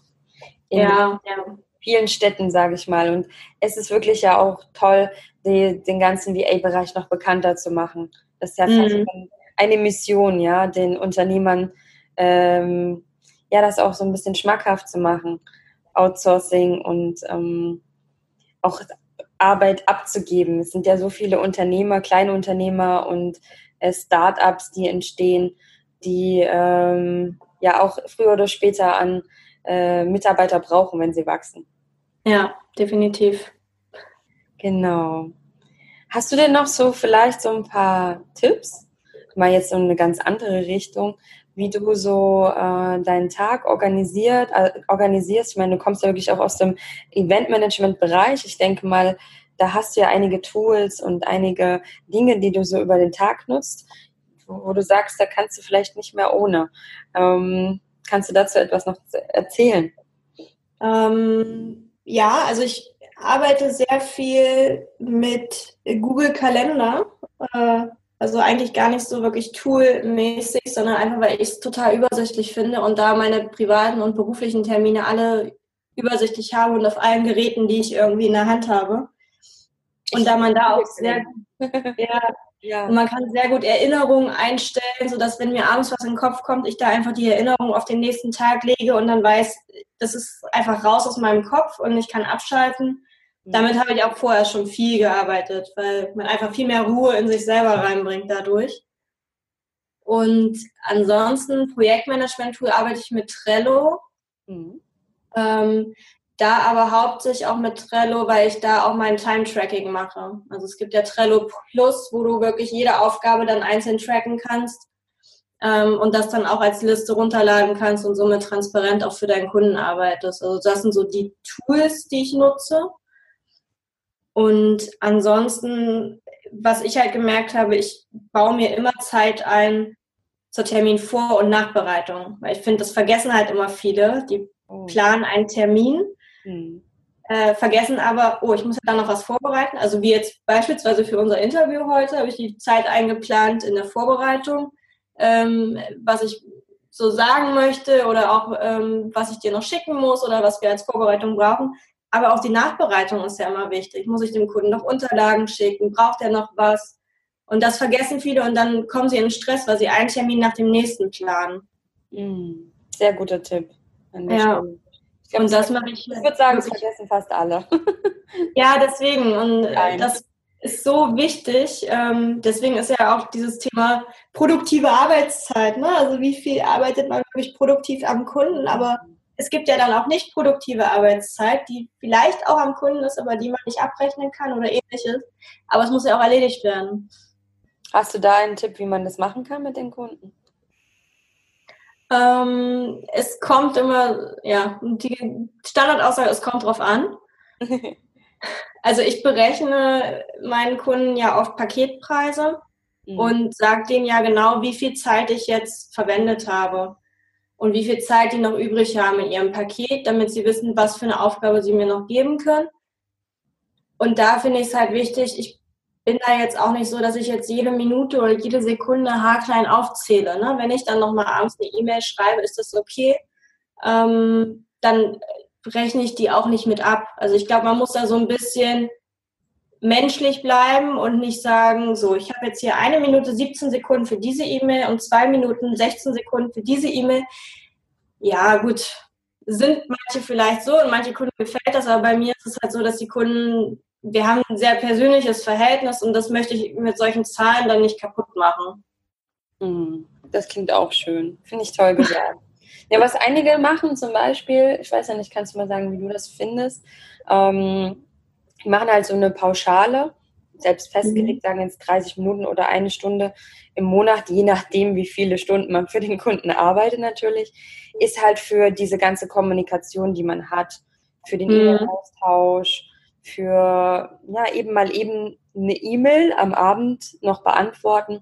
In 0.69 0.79
ja, 0.79 1.19
ja. 1.25 1.57
vielen 1.81 2.07
Städten, 2.07 2.51
sage 2.51 2.75
ich 2.75 2.87
mal. 2.87 3.13
Und 3.13 3.27
es 3.59 3.77
ist 3.77 3.89
wirklich 3.89 4.21
ja 4.21 4.39
auch 4.39 4.63
toll, 4.73 5.09
die, 5.45 5.81
den 5.83 5.99
ganzen 5.99 6.35
VA-Bereich 6.35 6.95
noch 6.95 7.07
bekannter 7.09 7.55
zu 7.55 7.71
machen. 7.71 8.11
Das 8.39 8.51
ist 8.51 8.57
ja 8.57 8.67
mhm. 8.67 9.05
eine 9.57 9.77
Mission, 9.77 10.39
ja, 10.39 10.67
den 10.67 10.97
Unternehmern 10.97 11.71
ähm, 12.17 13.03
ja, 13.51 13.61
das 13.61 13.79
auch 13.79 13.93
so 13.93 14.03
ein 14.03 14.11
bisschen 14.11 14.35
schmackhaft 14.35 14.89
zu 14.89 14.99
machen. 14.99 15.39
Outsourcing 15.93 16.81
und 16.81 17.19
ähm, 17.27 17.81
auch 18.61 18.79
Arbeit 19.41 19.87
abzugeben. 19.89 20.59
Es 20.59 20.71
sind 20.71 20.85
ja 20.85 20.97
so 20.97 21.09
viele 21.09 21.39
Unternehmer, 21.39 22.01
kleine 22.01 22.33
Unternehmer 22.33 23.07
und 23.07 23.39
äh, 23.79 23.91
Start-ups, 23.91 24.71
die 24.71 24.87
entstehen 24.87 25.55
die 26.03 26.45
ähm, 26.47 27.39
ja 27.59 27.81
auch 27.81 27.97
früher 28.07 28.33
oder 28.33 28.47
später 28.47 28.97
an 28.97 29.23
äh, 29.65 30.03
Mitarbeiter 30.03 30.59
brauchen, 30.59 30.99
wenn 30.99 31.13
sie 31.13 31.25
wachsen. 31.25 31.65
Ja, 32.25 32.55
definitiv. 32.77 33.51
Genau. 34.57 35.29
Hast 36.09 36.31
du 36.31 36.35
denn 36.35 36.51
noch 36.51 36.67
so 36.67 36.91
vielleicht 36.91 37.41
so 37.41 37.55
ein 37.55 37.63
paar 37.63 38.23
Tipps, 38.35 38.87
mal 39.35 39.51
jetzt 39.51 39.69
so 39.69 39.75
eine 39.75 39.95
ganz 39.95 40.19
andere 40.19 40.65
Richtung, 40.65 41.17
wie 41.55 41.69
du 41.69 41.93
so 41.95 42.45
äh, 42.47 43.01
deinen 43.01 43.29
Tag 43.29 43.65
organisiert, 43.65 44.49
äh, 44.53 44.71
organisierst? 44.87 45.51
Ich 45.51 45.57
meine, 45.57 45.77
du 45.77 45.83
kommst 45.83 46.03
ja 46.03 46.09
wirklich 46.09 46.31
auch 46.31 46.39
aus 46.39 46.57
dem 46.57 46.77
Eventmanagement-Bereich. 47.11 48.45
Ich 48.45 48.57
denke 48.57 48.87
mal, 48.87 49.17
da 49.57 49.73
hast 49.73 49.95
du 49.95 50.01
ja 50.01 50.07
einige 50.07 50.41
Tools 50.41 51.01
und 51.01 51.27
einige 51.27 51.81
Dinge, 52.07 52.39
die 52.39 52.51
du 52.51 52.63
so 52.63 52.81
über 52.81 52.97
den 52.97 53.11
Tag 53.11 53.47
nutzt 53.47 53.87
wo 54.51 54.73
du 54.73 54.81
sagst, 54.81 55.19
da 55.19 55.25
kannst 55.25 55.57
du 55.57 55.61
vielleicht 55.61 55.95
nicht 55.95 56.13
mehr 56.13 56.33
ohne. 56.33 56.69
Ähm, 57.15 57.79
kannst 58.07 58.29
du 58.29 58.33
dazu 58.33 58.59
etwas 58.59 58.85
noch 58.85 58.97
erzählen? 59.29 59.91
Ähm, 60.81 61.91
ja, 62.03 62.43
also 62.47 62.61
ich 62.61 62.93
arbeite 63.15 63.71
sehr 63.71 64.01
viel 64.01 64.87
mit 64.99 65.77
Google 65.85 66.33
Kalender. 66.33 67.05
Äh, 67.53 67.87
also 68.21 68.37
eigentlich 68.37 68.73
gar 68.73 68.89
nicht 68.89 69.07
so 69.07 69.23
wirklich 69.23 69.51
toolmäßig, 69.51 70.61
sondern 70.65 70.95
einfach, 70.95 71.21
weil 71.21 71.41
ich 71.41 71.49
es 71.49 71.59
total 71.59 71.95
übersichtlich 71.95 72.53
finde 72.53 72.81
und 72.81 72.99
da 72.99 73.15
meine 73.15 73.49
privaten 73.49 73.99
und 74.03 74.15
beruflichen 74.15 74.61
Termine 74.61 75.07
alle 75.07 75.57
übersichtlich 75.95 76.53
habe 76.53 76.75
und 76.75 76.85
auf 76.85 77.01
allen 77.01 77.23
Geräten, 77.23 77.67
die 77.67 77.79
ich 77.79 77.95
irgendwie 77.95 78.27
in 78.27 78.33
der 78.33 78.45
Hand 78.45 78.67
habe. 78.67 79.09
Und 80.13 80.23
da 80.27 80.37
man 80.37 80.53
da 80.53 80.75
auch 80.75 80.85
sehr, 80.85 81.23
ja, 81.97 82.21
ja. 82.59 82.85
Und 82.85 82.93
man 82.93 83.07
kann 83.07 83.27
sehr 83.31 83.49
gut 83.49 83.63
Erinnerungen 83.63 84.29
einstellen, 84.29 85.09
sodass 85.09 85.39
wenn 85.39 85.51
mir 85.51 85.67
abends 85.67 85.91
was 85.91 86.03
in 86.03 86.11
den 86.11 86.15
Kopf 86.15 86.43
kommt, 86.43 86.67
ich 86.67 86.77
da 86.77 86.89
einfach 86.89 87.13
die 87.13 87.27
Erinnerung 87.27 87.73
auf 87.73 87.85
den 87.85 88.01
nächsten 88.01 88.29
Tag 88.29 88.63
lege 88.63 88.95
und 88.95 89.07
dann 89.07 89.23
weiß, 89.23 89.57
das 89.97 90.13
ist 90.13 90.43
einfach 90.51 90.85
raus 90.85 91.07
aus 91.07 91.17
meinem 91.17 91.43
Kopf 91.43 91.79
und 91.79 91.97
ich 91.97 92.07
kann 92.07 92.21
abschalten. 92.21 93.03
Damit 93.43 93.79
habe 93.79 93.93
ich 93.93 94.03
auch 94.03 94.17
vorher 94.17 94.45
schon 94.45 94.67
viel 94.67 94.99
gearbeitet, 94.99 95.71
weil 95.75 96.13
man 96.15 96.27
einfach 96.27 96.53
viel 96.53 96.67
mehr 96.67 96.83
Ruhe 96.83 97.15
in 97.17 97.27
sich 97.27 97.43
selber 97.43 97.75
reinbringt 97.75 98.29
dadurch. 98.29 98.83
Und 100.03 100.57
ansonsten 100.83 101.73
Projektmanagement-Tool 101.73 102.69
arbeite 102.69 102.99
ich 102.99 103.11
mit 103.11 103.29
Trello. 103.29 103.99
Mhm. 104.45 104.81
Ähm, 105.35 105.93
da 106.37 106.57
aber 106.63 106.91
hauptsächlich 106.91 107.45
auch 107.45 107.57
mit 107.57 107.87
Trello, 107.87 108.27
weil 108.27 108.47
ich 108.47 108.59
da 108.59 108.85
auch 108.85 108.95
mein 108.95 109.17
Time-Tracking 109.17 109.91
mache. 109.91 110.41
Also 110.49 110.65
es 110.65 110.77
gibt 110.77 110.93
ja 110.93 111.03
Trello 111.03 111.47
Plus, 111.71 112.09
wo 112.11 112.23
du 112.23 112.41
wirklich 112.41 112.71
jede 112.71 112.99
Aufgabe 112.99 113.45
dann 113.45 113.61
einzeln 113.61 113.99
tracken 113.99 114.39
kannst 114.39 114.87
ähm, 115.61 115.99
und 115.99 116.15
das 116.15 116.29
dann 116.29 116.45
auch 116.45 116.59
als 116.59 116.81
Liste 116.81 117.13
runterladen 117.13 117.77
kannst 117.77 118.05
und 118.05 118.15
somit 118.15 118.43
transparent 118.43 119.03
auch 119.03 119.13
für 119.13 119.27
deinen 119.27 119.49
Kunden 119.49 119.77
arbeitest. 119.77 120.41
Also 120.41 120.59
das 120.63 120.81
sind 120.81 120.93
so 120.93 121.03
die 121.03 121.33
Tools, 121.43 122.07
die 122.07 122.23
ich 122.23 122.33
nutze. 122.33 122.89
Und 124.33 124.89
ansonsten, 124.99 126.21
was 126.51 126.83
ich 126.83 126.97
halt 126.97 127.13
gemerkt 127.13 127.53
habe, 127.53 127.75
ich 127.75 128.05
baue 128.31 128.55
mir 128.55 128.75
immer 128.75 128.93
Zeit 128.99 129.45
ein 129.45 129.95
zur 130.49 130.65
Terminvor- 130.65 131.39
und 131.39 131.49
Nachbereitung. 131.49 132.37
Weil 132.39 132.55
ich 132.55 132.61
finde, 132.61 132.79
das 132.79 132.91
vergessen 132.91 133.33
halt 133.33 133.49
immer 133.49 133.69
viele. 133.69 134.25
Die 134.29 134.47
oh. 134.67 134.85
planen 134.85 135.23
einen 135.23 135.47
Termin 135.47 136.05
Mhm. 136.43 136.83
Äh, 137.23 137.55
vergessen 137.55 137.99
aber, 137.99 138.39
oh, 138.41 138.53
ich 138.53 138.65
muss 138.65 138.75
ja 138.75 138.93
da 138.93 138.99
noch 138.99 139.07
was 139.07 139.23
vorbereiten. 139.23 139.77
Also 139.77 140.01
wie 140.01 140.11
jetzt 140.11 140.45
beispielsweise 140.45 141.05
für 141.05 141.19
unser 141.19 141.39
Interview 141.39 141.89
heute 141.89 142.17
habe 142.17 142.27
ich 142.27 142.35
die 142.35 142.57
Zeit 142.57 142.87
eingeplant 142.87 143.63
in 143.63 143.75
der 143.75 143.85
Vorbereitung, 143.85 144.71
ähm, 145.17 145.79
was 146.03 146.23
ich 146.23 146.43
so 146.89 147.09
sagen 147.09 147.53
möchte 147.53 148.05
oder 148.05 148.33
auch 148.33 148.57
ähm, 148.59 149.11
was 149.13 149.31
ich 149.31 149.39
dir 149.39 149.53
noch 149.53 149.61
schicken 149.61 149.95
muss 149.95 150.25
oder 150.25 150.43
was 150.43 150.61
wir 150.61 150.71
als 150.71 150.83
Vorbereitung 150.83 151.37
brauchen. 151.37 151.75
Aber 152.11 152.33
auch 152.33 152.41
die 152.41 152.49
Nachbereitung 152.49 153.23
ist 153.23 153.39
ja 153.39 153.47
immer 153.47 153.71
wichtig. 153.71 154.05
Muss 154.05 154.21
ich 154.21 154.33
dem 154.33 154.47
Kunden 154.47 154.69
noch 154.69 154.83
Unterlagen 154.83 155.47
schicken? 155.47 155.91
Braucht 155.91 156.21
er 156.21 156.29
noch 156.29 156.51
was? 156.55 156.99
Und 157.45 157.63
das 157.63 157.77
vergessen 157.77 158.21
viele 158.21 158.43
und 158.43 158.55
dann 158.55 158.87
kommen 158.87 159.09
sie 159.09 159.17
in 159.17 159.29
Stress, 159.29 159.67
weil 159.67 159.77
sie 159.77 159.87
einen 159.87 160.07
Termin 160.07 160.39
nach 160.39 160.53
dem 160.53 160.71
nächsten 160.71 161.09
planen. 161.09 161.67
Mhm. 162.11 162.71
Sehr 162.95 163.13
guter 163.13 163.41
Tipp. 163.41 163.71
Ja. 164.13 164.61
Glaub, 165.31 165.43
und 165.43 165.51
das 165.51 165.69
mache 165.69 165.89
ich. 165.89 166.09
Ich 166.09 166.23
würde 166.23 166.35
sagen, 166.35 166.57
das 166.57 166.67
vergessen 166.67 167.07
fast 167.07 167.31
alle. 167.31 167.65
ja, 168.55 168.75
deswegen. 168.81 169.33
Und 169.33 169.65
äh, 169.65 169.73
Nein. 169.73 169.99
das 169.99 170.25
ist 170.61 170.83
so 170.83 171.15
wichtig. 171.15 171.85
Ähm, 171.89 172.41
deswegen 172.41 172.77
ist 172.77 172.93
ja 172.97 173.17
auch 173.17 173.29
dieses 173.31 173.59
Thema 173.59 174.05
produktive 174.33 174.89
Arbeitszeit. 174.89 175.77
Ne? 175.77 175.87
Also 175.87 176.19
wie 176.19 176.35
viel 176.35 176.61
arbeitet 176.61 177.09
man 177.09 177.23
wirklich 177.33 177.55
produktiv 177.55 178.03
am 178.05 178.25
Kunden? 178.25 178.67
Aber 178.67 178.99
es 179.41 179.49
gibt 179.49 179.67
ja 179.67 179.75
dann 179.75 179.91
auch 179.91 180.05
nicht 180.05 180.33
produktive 180.33 180.91
Arbeitszeit, 180.91 181.67
die 181.67 181.89
vielleicht 181.99 182.47
auch 182.47 182.59
am 182.59 182.75
Kunden 182.75 183.03
ist, 183.03 183.19
aber 183.19 183.35
die 183.35 183.49
man 183.49 183.59
nicht 183.65 183.81
abrechnen 183.81 184.31
kann 184.31 184.53
oder 184.53 184.71
ähnliches. 184.71 185.23
Aber 185.67 185.83
es 185.83 185.89
muss 185.89 186.05
ja 186.05 186.15
auch 186.15 186.23
erledigt 186.23 186.63
werden. 186.63 187.09
Hast 187.91 188.13
du 188.13 188.19
da 188.19 188.35
einen 188.35 188.55
Tipp, 188.55 188.77
wie 188.77 188.85
man 188.85 189.03
das 189.03 189.17
machen 189.17 189.43
kann 189.43 189.63
mit 189.63 189.77
den 189.77 189.89
Kunden? 189.89 190.31
Ähm, 192.11 193.03
es 193.13 193.39
kommt 193.39 193.77
immer, 193.77 194.35
ja, 194.43 194.79
die 194.83 195.49
Standardaussage, 195.65 196.29
es 196.29 196.43
kommt 196.43 196.61
drauf 196.61 196.79
an. 196.79 197.17
also 198.83 199.01
ich 199.01 199.23
berechne 199.23 200.23
meinen 200.43 200.77
Kunden 200.77 201.17
ja 201.17 201.41
auf 201.41 201.55
Paketpreise 201.55 202.61
mhm. 203.07 203.17
und 203.17 203.55
sage 203.55 203.87
denen 203.89 204.05
ja 204.05 204.21
genau, 204.21 204.61
wie 204.61 204.73
viel 204.73 204.93
Zeit 204.93 205.31
ich 205.31 205.47
jetzt 205.47 205.95
verwendet 205.95 206.47
habe 206.47 207.00
und 207.61 207.73
wie 207.73 207.85
viel 207.85 207.99
Zeit 207.99 208.33
die 208.33 208.39
noch 208.39 208.57
übrig 208.57 208.97
haben 208.97 209.19
in 209.19 209.31
ihrem 209.31 209.51
Paket, 209.51 210.07
damit 210.07 210.31
sie 210.31 210.43
wissen, 210.45 210.75
was 210.75 210.97
für 210.97 211.05
eine 211.05 211.21
Aufgabe 211.21 211.61
sie 211.61 211.73
mir 211.73 211.85
noch 211.85 212.07
geben 212.07 212.39
können. 212.39 212.67
Und 213.99 214.17
da 214.17 214.39
finde 214.39 214.61
ich 214.61 214.67
es 214.69 214.73
halt 214.73 214.93
wichtig, 214.93 215.37
ich 215.37 215.59
bin 216.03 216.17
da 216.25 216.39
jetzt 216.39 216.59
auch 216.59 216.71
nicht 216.71 216.89
so, 216.89 216.97
dass 216.97 217.15
ich 217.15 217.27
jetzt 217.27 217.51
jede 217.51 217.69
Minute 217.69 218.17
oder 218.17 218.31
jede 218.31 218.63
Sekunde 218.63 219.11
haarklein 219.11 219.67
aufzähle. 219.67 220.39
Ne? 220.39 220.55
Wenn 220.57 220.71
ich 220.71 220.85
dann 220.85 220.99
nochmal 220.99 221.27
abends 221.27 221.59
eine 221.59 221.69
E-Mail 221.69 222.01
schreibe, 222.01 222.41
ist 222.41 222.57
das 222.57 222.73
okay. 222.73 223.15
Ähm, 223.85 224.65
dann 224.79 225.19
rechne 225.67 226.01
ich 226.01 226.15
die 226.15 226.31
auch 226.31 226.47
nicht 226.47 226.65
mit 226.65 226.83
ab. 226.83 227.09
Also 227.17 227.35
ich 227.35 227.45
glaube, 227.45 227.65
man 227.65 227.77
muss 227.77 227.91
da 227.91 228.07
so 228.07 228.15
ein 228.15 228.27
bisschen 228.27 228.89
menschlich 229.81 230.43
bleiben 230.43 230.97
und 230.97 231.19
nicht 231.19 231.41
sagen, 231.41 231.95
so, 231.95 232.15
ich 232.15 232.31
habe 232.31 232.45
jetzt 232.45 232.61
hier 232.61 232.77
eine 232.77 232.99
Minute 232.99 233.35
17 233.35 233.71
Sekunden 233.71 234.05
für 234.05 234.17
diese 234.17 234.43
E-Mail 234.43 234.87
und 234.87 235.01
zwei 235.01 235.27
Minuten 235.27 235.75
16 235.75 236.13
Sekunden 236.13 236.53
für 236.53 236.61
diese 236.61 236.87
E-Mail. 236.87 237.23
Ja, 238.19 238.57
gut, 238.57 238.95
sind 239.47 239.81
manche 239.89 240.25
vielleicht 240.25 240.63
so 240.63 240.79
und 240.79 240.91
manche 240.91 241.13
Kunden 241.13 241.33
gefällt 241.35 241.73
das, 241.73 241.87
aber 241.87 242.03
bei 242.03 242.17
mir 242.17 242.33
ist 242.37 242.45
es 242.45 242.57
halt 242.61 242.71
so, 242.71 242.83
dass 242.83 242.97
die 242.97 243.07
Kunden, 243.07 243.81
wir 244.03 244.27
haben 244.27 244.43
ein 244.49 244.57
sehr 244.57 244.75
persönliches 244.75 245.43
Verhältnis 245.43 246.03
und 246.03 246.13
das 246.13 246.29
möchte 246.29 246.53
ich 246.53 246.75
mit 246.75 246.99
solchen 246.99 247.25
Zahlen 247.25 247.67
dann 247.67 247.81
nicht 247.81 247.99
kaputt 247.99 248.35
machen. 248.35 248.83
Hm, 249.59 250.07
das 250.29 250.47
klingt 250.47 250.71
auch 250.71 250.91
schön. 250.91 251.39
Finde 251.43 251.63
ich 251.63 251.75
toll 251.75 251.95
gesagt. 251.95 252.39
ja, 252.91 252.99
was 252.99 253.15
einige 253.15 253.57
machen 253.57 253.97
zum 253.97 254.13
Beispiel, 254.13 254.77
ich 254.79 254.91
weiß 254.91 255.07
ja 255.07 255.15
nicht, 255.15 255.33
kannst 255.33 255.55
du 255.55 255.57
mal 255.57 255.67
sagen, 255.67 255.91
wie 255.91 255.97
du 255.97 256.07
das 256.07 256.27
findest? 256.27 256.85
Ähm, 257.27 258.03
die 258.63 258.69
machen 258.69 258.89
halt 258.89 259.05
so 259.05 259.13
eine 259.13 259.31
Pauschale, 259.31 260.13
selbst 260.57 260.91
festgelegt, 260.91 261.43
mhm. 261.43 261.47
sagen 261.47 261.61
jetzt 261.61 261.79
30 261.87 262.17
Minuten 262.17 262.45
oder 262.45 262.69
eine 262.69 262.89
Stunde 262.89 263.33
im 263.75 263.85
Monat, 263.85 264.29
je 264.29 264.43
nachdem, 264.43 264.95
wie 264.95 265.07
viele 265.07 265.37
Stunden 265.37 265.71
man 265.71 265.87
für 265.87 265.99
den 265.99 266.17
Kunden 266.17 266.51
arbeitet 266.51 266.99
natürlich, 266.99 267.53
ist 267.99 268.23
halt 268.23 268.39
für 268.39 268.71
diese 268.71 268.97
ganze 268.97 269.27
Kommunikation, 269.27 270.13
die 270.13 270.23
man 270.23 270.49
hat, 270.49 270.75
für 271.27 271.37
den 271.37 271.49
mhm. 271.49 271.55
E-Mail-Austausch, 271.55 272.83
für 273.23 274.19
ja 274.27 274.53
eben 274.53 274.73
mal 274.73 274.95
eben 274.95 275.37
eine 275.55 275.75
E-Mail 275.75 276.33
am 276.33 276.53
Abend 276.53 277.17
noch 277.21 277.43
beantworten 277.43 278.21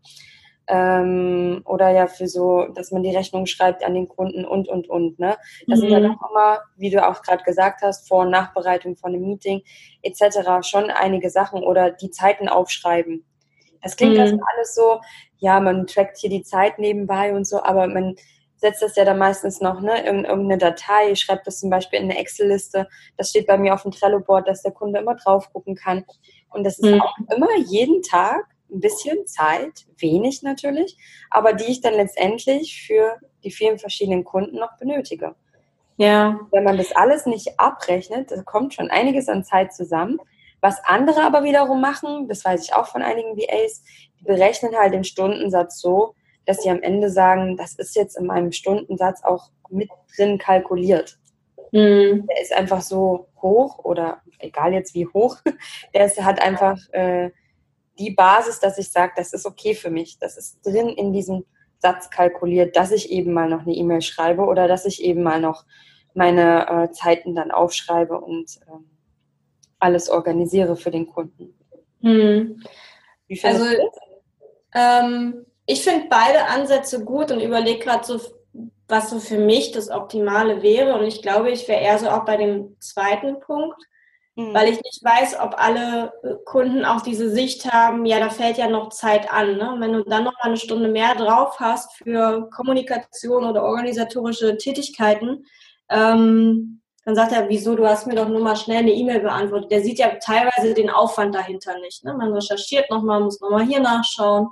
ähm, 0.69 1.61
oder 1.65 1.89
ja 1.89 2.05
für 2.05 2.27
so, 2.27 2.67
dass 2.75 2.91
man 2.91 3.01
die 3.01 3.15
Rechnung 3.15 3.47
schreibt 3.47 3.83
an 3.83 3.95
den 3.95 4.07
Kunden 4.07 4.45
und, 4.45 4.67
und, 4.69 4.87
und. 4.87 5.17
Ne? 5.17 5.35
Das 5.67 5.79
mhm. 5.79 5.81
sind 5.81 5.89
ja 5.89 5.99
mhm. 5.99 6.03
doch 6.03 6.29
immer, 6.29 6.59
wie 6.77 6.91
du 6.91 7.05
auch 7.05 7.23
gerade 7.23 7.43
gesagt 7.43 7.81
hast, 7.81 8.07
Vor- 8.07 8.21
und 8.21 8.29
Nachbereitung 8.29 8.95
von 8.95 9.13
einem 9.13 9.23
Meeting 9.23 9.63
etc. 10.03 10.61
schon 10.61 10.91
einige 10.91 11.31
Sachen 11.31 11.63
oder 11.63 11.89
die 11.91 12.11
Zeiten 12.11 12.47
aufschreiben. 12.47 13.25
Das 13.81 13.97
klingt 13.97 14.13
mhm. 14.13 14.21
also 14.21 14.37
alles 14.55 14.75
so, 14.75 15.01
ja, 15.39 15.59
man 15.59 15.87
trackt 15.87 16.17
hier 16.19 16.29
die 16.29 16.43
Zeit 16.43 16.77
nebenbei 16.77 17.33
und 17.33 17.47
so, 17.47 17.63
aber 17.63 17.87
man 17.87 18.15
setzt 18.57 18.81
das 18.81 18.95
ja 18.95 19.05
dann 19.05 19.17
meistens 19.17 19.61
noch 19.61 19.81
ne, 19.81 20.05
in 20.05 20.25
irgendeine 20.25 20.57
Datei, 20.57 21.15
schreibt 21.15 21.47
das 21.47 21.59
zum 21.59 21.69
Beispiel 21.71 21.99
in 21.99 22.11
eine 22.11 22.19
Excel-Liste. 22.19 22.87
Das 23.17 23.29
steht 23.29 23.47
bei 23.47 23.57
mir 23.57 23.73
auf 23.73 23.83
dem 23.83 23.91
Trello-Board, 23.91 24.47
dass 24.47 24.61
der 24.61 24.73
Kunde 24.73 24.99
immer 24.99 25.15
drauf 25.15 25.51
gucken 25.51 25.75
kann. 25.75 26.03
Und 26.49 26.65
das 26.65 26.77
ist 26.77 26.91
mhm. 26.91 27.01
auch 27.01 27.15
immer 27.33 27.47
jeden 27.57 28.03
Tag 28.03 28.45
ein 28.71 28.79
bisschen 28.79 29.25
Zeit, 29.27 29.85
wenig 29.97 30.43
natürlich, 30.43 30.97
aber 31.29 31.53
die 31.53 31.65
ich 31.71 31.81
dann 31.81 31.93
letztendlich 31.93 32.81
für 32.85 33.17
die 33.43 33.51
vielen 33.51 33.79
verschiedenen 33.79 34.23
Kunden 34.23 34.57
noch 34.57 34.77
benötige. 34.77 35.35
Ja. 35.97 36.39
Wenn 36.51 36.63
man 36.63 36.77
das 36.77 36.95
alles 36.95 37.25
nicht 37.25 37.59
abrechnet, 37.59 38.31
da 38.31 38.41
kommt 38.43 38.73
schon 38.73 38.89
einiges 38.89 39.27
an 39.27 39.43
Zeit 39.43 39.73
zusammen. 39.73 40.19
Was 40.61 40.83
andere 40.83 41.23
aber 41.23 41.43
wiederum 41.43 41.81
machen, 41.81 42.27
das 42.27 42.45
weiß 42.45 42.63
ich 42.63 42.73
auch 42.73 42.87
von 42.87 43.01
einigen 43.01 43.37
VAs, 43.37 43.83
die 44.19 44.23
berechnen 44.23 44.75
halt 44.77 44.93
den 44.93 45.03
Stundensatz 45.03 45.79
so, 45.79 46.15
dass 46.45 46.63
sie 46.63 46.69
am 46.69 46.81
Ende 46.81 47.09
sagen, 47.09 47.57
das 47.57 47.75
ist 47.75 47.95
jetzt 47.95 48.17
in 48.17 48.25
meinem 48.25 48.51
Stundensatz 48.51 49.23
auch 49.23 49.49
mit 49.69 49.89
drin 50.15 50.37
kalkuliert. 50.37 51.17
Mhm. 51.71 52.27
Der 52.27 52.41
ist 52.41 52.53
einfach 52.53 52.81
so 52.81 53.27
hoch 53.41 53.79
oder 53.79 54.21
egal 54.39 54.73
jetzt 54.73 54.93
wie 54.93 55.05
hoch, 55.05 55.37
der 55.93 56.05
ist, 56.05 56.21
hat 56.21 56.41
einfach 56.41 56.77
äh, 56.91 57.31
die 57.99 58.11
Basis, 58.11 58.59
dass 58.59 58.77
ich 58.77 58.89
sage, 58.89 59.13
das 59.15 59.33
ist 59.33 59.45
okay 59.45 59.75
für 59.75 59.89
mich. 59.89 60.17
Das 60.19 60.37
ist 60.37 60.65
drin 60.65 60.89
in 60.89 61.13
diesem 61.13 61.45
Satz 61.79 62.09
kalkuliert, 62.09 62.75
dass 62.75 62.91
ich 62.91 63.11
eben 63.11 63.33
mal 63.33 63.49
noch 63.49 63.61
eine 63.61 63.73
E-Mail 63.73 64.01
schreibe 64.01 64.43
oder 64.43 64.67
dass 64.67 64.85
ich 64.85 65.03
eben 65.03 65.23
mal 65.23 65.39
noch 65.39 65.65
meine 66.13 66.67
äh, 66.67 66.91
Zeiten 66.91 67.35
dann 67.35 67.51
aufschreibe 67.51 68.19
und 68.19 68.59
ähm, 68.67 68.89
alles 69.79 70.09
organisiere 70.09 70.75
für 70.75 70.91
den 70.91 71.07
Kunden. 71.07 71.53
Hm. 72.01 72.61
Wie 73.27 73.43
also, 73.43 73.65
ähm, 74.73 75.45
ich 75.65 75.83
finde 75.83 76.07
beide 76.09 76.45
Ansätze 76.45 77.03
gut 77.05 77.31
und 77.31 77.41
überlege 77.41 77.79
gerade 77.79 78.05
so, 78.05 78.19
was 78.87 79.09
so 79.11 79.19
für 79.19 79.37
mich 79.37 79.71
das 79.71 79.89
Optimale 79.89 80.61
wäre. 80.61 80.95
Und 80.97 81.05
ich 81.05 81.21
glaube, 81.21 81.51
ich 81.51 81.67
wäre 81.67 81.81
eher 81.81 81.99
so 81.99 82.09
auch 82.09 82.25
bei 82.25 82.37
dem 82.37 82.75
zweiten 82.79 83.39
Punkt 83.39 83.81
mhm. 84.39 84.53
weil 84.53 84.69
ich 84.69 84.81
nicht 84.81 85.03
weiß, 85.03 85.39
ob 85.39 85.55
alle 85.57 86.13
äh, 86.23 86.35
Kunden 86.45 86.85
auch 86.85 87.01
diese 87.01 87.29
Sicht 87.29 87.71
haben, 87.71 88.05
ja, 88.05 88.19
da 88.19 88.29
fällt 88.29 88.57
ja 88.57 88.69
noch 88.69 88.89
Zeit 88.89 89.31
an. 89.31 89.57
Ne? 89.57 89.75
wenn 89.79 89.93
du 89.93 90.03
dann 90.03 90.23
noch 90.23 90.33
mal 90.33 90.49
eine 90.49 90.57
Stunde 90.57 90.89
mehr 90.89 91.15
drauf 91.15 91.59
hast 91.59 91.93
für 91.97 92.49
Kommunikation 92.49 93.45
oder 93.45 93.63
organisatorische 93.63 94.57
Tätigkeiten, 94.57 95.45
ähm, 95.89 96.81
dann 97.05 97.15
sagt 97.15 97.31
er, 97.31 97.49
wieso, 97.49 97.75
du 97.75 97.87
hast 97.87 98.07
mir 98.07 98.15
doch 98.15 98.27
nur 98.27 98.41
mal 98.41 98.55
schnell 98.55 98.79
eine 98.79 98.91
E-Mail 98.91 99.21
beantwortet. 99.21 99.71
Der 99.71 99.81
sieht 99.81 99.99
ja 99.99 100.09
teilweise 100.23 100.73
den 100.73 100.89
Aufwand 100.89 101.33
dahinter 101.33 101.79
nicht. 101.79 102.03
Ne? 102.03 102.13
Man 102.13 102.33
recherchiert 102.33 102.89
nochmal, 102.91 103.21
muss 103.21 103.39
nochmal 103.39 103.65
hier 103.65 103.79
nachschauen. 103.79 104.49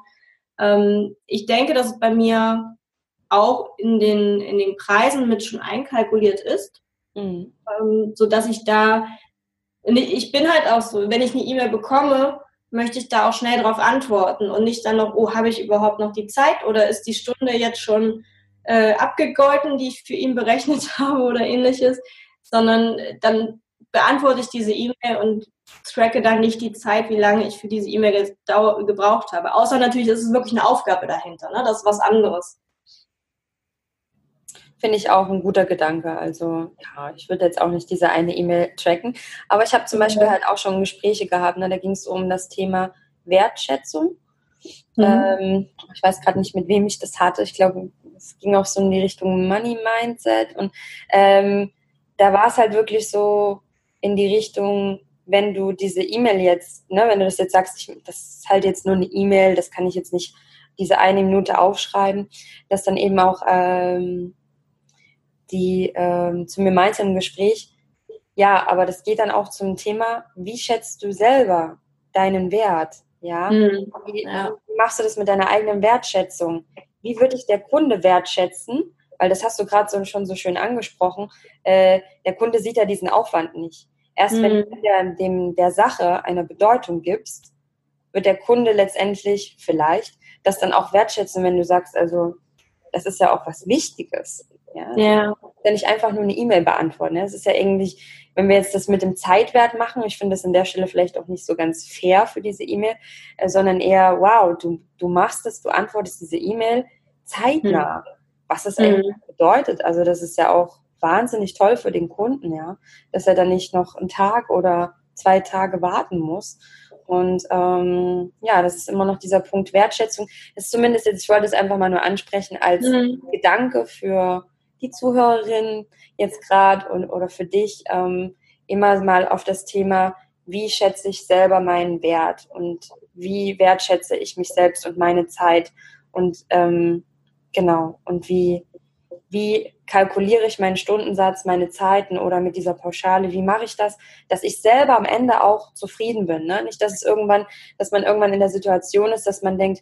Ähm, 0.57 1.15
ich 1.27 1.45
denke, 1.45 1.73
dass 1.73 1.87
es 1.87 1.99
bei 1.99 2.09
mir 2.09 2.75
auch 3.29 3.77
in 3.77 3.99
den, 3.99 4.41
in 4.41 4.57
den 4.57 4.77
Preisen 4.77 5.27
mit 5.27 5.43
schon 5.43 5.59
einkalkuliert 5.59 6.39
ist, 6.39 6.81
mhm. 7.13 7.53
ähm, 7.79 8.13
sodass 8.15 8.47
ich 8.47 8.63
da 8.63 9.05
ich 9.95 10.31
bin 10.31 10.51
halt 10.51 10.69
auch 10.71 10.81
so, 10.81 11.09
wenn 11.09 11.21
ich 11.21 11.33
eine 11.33 11.43
E-Mail 11.43 11.69
bekomme, 11.69 12.41
möchte 12.69 12.99
ich 12.99 13.07
da 13.07 13.29
auch 13.29 13.33
schnell 13.33 13.61
darauf 13.61 13.79
antworten 13.79 14.51
und 14.51 14.63
nicht 14.63 14.85
dann 14.85 14.97
noch, 14.97 15.15
oh, 15.15 15.33
habe 15.33 15.49
ich 15.49 15.63
überhaupt 15.63 15.99
noch 15.99 16.11
die 16.11 16.27
Zeit 16.27 16.65
oder 16.65 16.89
ist 16.89 17.03
die 17.03 17.13
Stunde 17.13 17.53
jetzt 17.53 17.79
schon 17.79 18.25
äh, 18.63 18.93
abgegolten, 18.93 19.77
die 19.77 19.87
ich 19.87 20.03
für 20.03 20.13
ihn 20.13 20.35
berechnet 20.35 20.97
habe 20.99 21.21
oder 21.21 21.41
ähnliches, 21.41 21.99
sondern 22.43 22.97
dann 23.21 23.61
beantworte 23.91 24.41
ich 24.41 24.49
diese 24.49 24.73
E-Mail 24.73 25.17
und 25.21 25.45
tracke 25.85 26.21
dann 26.21 26.41
nicht 26.41 26.59
die 26.61 26.73
Zeit, 26.73 27.09
wie 27.09 27.17
lange 27.17 27.47
ich 27.47 27.57
für 27.57 27.67
diese 27.67 27.89
E-Mail 27.89 28.35
gebraucht 28.85 29.31
habe. 29.31 29.53
Außer 29.53 29.79
natürlich 29.79 30.09
ist 30.09 30.23
es 30.23 30.33
wirklich 30.33 30.53
eine 30.53 30.67
Aufgabe 30.67 31.07
dahinter, 31.07 31.49
ne? 31.51 31.63
das 31.65 31.77
ist 31.77 31.85
was 31.85 31.99
anderes 32.01 32.59
finde 34.77 34.97
ich 34.97 35.09
auch 35.09 35.29
ein 35.29 35.41
guter 35.41 35.65
Gedanke. 35.65 36.17
Also 36.17 36.71
ja, 36.95 37.11
ich 37.15 37.29
würde 37.29 37.45
jetzt 37.45 37.59
auch 37.59 37.69
nicht 37.69 37.89
diese 37.89 38.09
eine 38.09 38.35
E-Mail 38.35 38.73
tracken. 38.75 39.15
Aber 39.49 39.63
ich 39.63 39.73
habe 39.73 39.85
zum 39.85 39.99
Beispiel 39.99 40.29
halt 40.29 40.45
auch 40.47 40.57
schon 40.57 40.79
Gespräche 40.79 41.27
gehabt, 41.27 41.57
ne? 41.57 41.69
da 41.69 41.77
ging 41.77 41.91
es 41.91 42.07
um 42.07 42.29
das 42.29 42.49
Thema 42.49 42.93
Wertschätzung. 43.25 44.17
Mhm. 44.95 45.03
Ähm, 45.03 45.69
ich 45.93 46.01
weiß 46.01 46.21
gerade 46.21 46.39
nicht, 46.39 46.55
mit 46.55 46.67
wem 46.67 46.85
ich 46.85 46.99
das 46.99 47.19
hatte. 47.19 47.43
Ich 47.43 47.53
glaube, 47.53 47.91
es 48.15 48.37
ging 48.39 48.55
auch 48.55 48.65
so 48.65 48.81
in 48.81 48.91
die 48.91 49.01
Richtung 49.01 49.47
Money 49.47 49.77
Mindset. 50.01 50.55
Und 50.55 50.71
ähm, 51.09 51.71
da 52.17 52.33
war 52.33 52.47
es 52.47 52.57
halt 52.57 52.73
wirklich 52.73 53.09
so 53.09 53.61
in 54.01 54.15
die 54.15 54.33
Richtung, 54.33 54.99
wenn 55.25 55.53
du 55.53 55.71
diese 55.71 56.01
E-Mail 56.01 56.39
jetzt, 56.39 56.89
ne, 56.89 57.05
wenn 57.07 57.19
du 57.19 57.25
das 57.25 57.37
jetzt 57.37 57.51
sagst, 57.51 57.79
ich, 57.79 58.03
das 58.05 58.39
ist 58.39 58.49
halt 58.49 58.63
jetzt 58.63 58.85
nur 58.85 58.95
eine 58.95 59.05
E-Mail, 59.05 59.55
das 59.55 59.71
kann 59.71 59.85
ich 59.85 59.95
jetzt 59.95 60.13
nicht 60.13 60.33
diese 60.79 60.99
eine 60.99 61.23
Minute 61.23 61.59
aufschreiben, 61.59 62.29
dass 62.69 62.83
dann 62.83 62.97
eben 62.97 63.19
auch 63.19 63.41
ähm, 63.47 64.35
die 65.51 65.91
ähm, 65.95 66.47
zu 66.47 66.61
mir 66.61 66.71
meinte 66.71 67.01
im 67.01 67.15
Gespräch, 67.15 67.73
ja, 68.35 68.67
aber 68.67 68.85
das 68.85 69.03
geht 69.03 69.19
dann 69.19 69.31
auch 69.31 69.49
zum 69.49 69.75
Thema, 69.75 70.25
wie 70.35 70.57
schätzt 70.57 71.03
du 71.03 71.11
selber 71.11 71.79
deinen 72.13 72.51
Wert? 72.51 72.97
Ja, 73.21 73.49
mhm. 73.49 73.91
Wie, 74.05 74.23
ja. 74.23 74.53
wie, 74.67 74.77
machst 74.77 74.99
du 74.99 75.03
das 75.03 75.17
mit 75.17 75.27
deiner 75.27 75.49
eigenen 75.49 75.81
Wertschätzung? 75.81 76.65
Wie 77.01 77.19
würde 77.19 77.35
ich 77.35 77.47
der 77.47 77.59
Kunde 77.59 78.03
wertschätzen? 78.03 78.95
Weil 79.17 79.29
das 79.29 79.43
hast 79.43 79.59
du 79.59 79.65
gerade 79.65 79.89
so, 79.89 80.03
schon 80.05 80.27
so 80.27 80.35
schön 80.35 80.57
angesprochen. 80.57 81.31
Äh, 81.63 82.01
der 82.25 82.35
Kunde 82.35 82.59
sieht 82.59 82.77
ja 82.77 82.85
diesen 82.85 83.09
Aufwand 83.09 83.55
nicht. 83.55 83.87
Erst 84.15 84.35
mhm. 84.35 84.43
wenn 84.43 84.55
du 84.69 84.81
der, 84.83 85.03
dem, 85.15 85.55
der 85.55 85.71
Sache 85.71 86.23
eine 86.25 86.43
Bedeutung 86.43 87.01
gibst, 87.01 87.53
wird 88.13 88.25
der 88.25 88.37
Kunde 88.37 88.71
letztendlich 88.71 89.55
vielleicht 89.59 90.17
das 90.43 90.59
dann 90.59 90.73
auch 90.73 90.93
wertschätzen, 90.93 91.43
wenn 91.43 91.57
du 91.57 91.63
sagst, 91.63 91.97
also 91.97 92.35
das 92.91 93.05
ist 93.05 93.19
ja 93.19 93.35
auch 93.35 93.45
was 93.45 93.67
Wichtiges. 93.67 94.47
Ja. 94.77 94.97
ja. 94.97 95.33
ja 95.63 95.71
nicht 95.71 95.87
einfach 95.87 96.11
nur 96.11 96.23
eine 96.23 96.35
E-Mail 96.35 96.63
beantworten. 96.63 97.15
Ne? 97.15 97.23
Es 97.23 97.33
ist 97.33 97.45
ja 97.45 97.53
irgendwie, 97.53 97.97
wenn 98.35 98.47
wir 98.47 98.55
jetzt 98.55 98.75
das 98.75 98.87
mit 98.87 99.01
dem 99.01 99.15
Zeitwert 99.15 99.77
machen, 99.77 100.03
ich 100.05 100.17
finde 100.17 100.35
das 100.35 100.45
an 100.45 100.53
der 100.53 100.65
Stelle 100.65 100.87
vielleicht 100.87 101.17
auch 101.17 101.27
nicht 101.27 101.45
so 101.45 101.55
ganz 101.55 101.87
fair 101.87 102.27
für 102.27 102.41
diese 102.41 102.63
E-Mail, 102.63 102.95
äh, 103.37 103.49
sondern 103.49 103.79
eher, 103.79 104.19
wow, 104.19 104.57
du, 104.57 104.81
du 104.97 105.07
machst 105.07 105.45
es, 105.45 105.61
du 105.61 105.69
antwortest 105.69 106.21
diese 106.21 106.37
E-Mail 106.37 106.85
zeitnah. 107.23 108.03
Hm. 108.05 108.13
was 108.47 108.63
das 108.63 108.77
mhm. 108.77 108.85
eigentlich 108.85 109.15
bedeutet. 109.27 109.83
Also 109.83 110.03
das 110.03 110.21
ist 110.21 110.37
ja 110.37 110.53
auch 110.53 110.79
wahnsinnig 110.99 111.53
toll 111.53 111.77
für 111.77 111.91
den 111.91 112.09
Kunden, 112.09 112.53
ja, 112.53 112.77
dass 113.11 113.27
er 113.27 113.35
dann 113.35 113.49
nicht 113.49 113.73
noch 113.73 113.95
einen 113.95 114.07
Tag 114.07 114.49
oder 114.49 114.95
zwei 115.13 115.39
Tage 115.41 115.81
warten 115.81 116.19
muss. 116.19 116.59
Und 117.05 117.43
ähm, 117.51 118.33
ja, 118.41 118.61
das 118.61 118.75
ist 118.75 118.89
immer 118.89 119.05
noch 119.05 119.17
dieser 119.17 119.39
Punkt 119.39 119.73
Wertschätzung. 119.73 120.27
Das 120.55 120.65
ist 120.65 120.71
zumindest 120.71 121.05
jetzt, 121.05 121.23
ich 121.23 121.29
wollte 121.29 121.45
es 121.45 121.53
einfach 121.53 121.77
mal 121.77 121.89
nur 121.89 122.03
ansprechen 122.03 122.57
als 122.59 122.85
mhm. 122.85 123.21
Gedanke 123.31 123.85
für 123.85 124.45
die 124.81 124.91
Zuhörerin 124.91 125.85
jetzt 126.17 126.47
gerade 126.47 126.87
oder 127.07 127.29
für 127.29 127.45
dich, 127.45 127.83
ähm, 127.89 128.35
immer 128.67 129.01
mal 129.03 129.27
auf 129.27 129.43
das 129.43 129.65
Thema, 129.65 130.15
wie 130.45 130.69
schätze 130.69 131.09
ich 131.09 131.25
selber 131.25 131.59
meinen 131.59 132.01
Wert 132.01 132.47
und 132.49 132.89
wie 133.13 133.57
wertschätze 133.59 134.15
ich 134.15 134.37
mich 134.37 134.49
selbst 134.49 134.85
und 134.85 134.97
meine 134.97 135.27
Zeit 135.27 135.73
und 136.11 136.45
ähm, 136.49 137.03
genau 137.53 137.99
und 138.05 138.29
wie 138.29 138.65
wie 139.29 139.73
kalkuliere 139.87 140.45
ich 140.45 140.59
meinen 140.59 140.77
Stundensatz, 140.77 141.45
meine 141.45 141.69
Zeiten 141.69 142.17
oder 142.17 142.39
mit 142.39 142.55
dieser 142.55 142.73
Pauschale, 142.73 143.31
wie 143.31 143.41
mache 143.41 143.65
ich 143.65 143.75
das, 143.75 143.97
dass 144.29 144.43
ich 144.43 144.61
selber 144.61 144.97
am 144.97 145.05
Ende 145.05 145.43
auch 145.43 145.73
zufrieden 145.73 146.27
bin. 146.27 146.45
Ne? 146.45 146.63
Nicht, 146.63 146.81
dass 146.81 146.93
es 146.93 147.03
irgendwann, 147.03 147.45
dass 147.77 147.91
man 147.91 148.03
irgendwann 148.03 148.33
in 148.33 148.39
der 148.39 148.49
Situation 148.49 149.11
ist, 149.11 149.27
dass 149.27 149.41
man 149.41 149.57
denkt, 149.57 149.81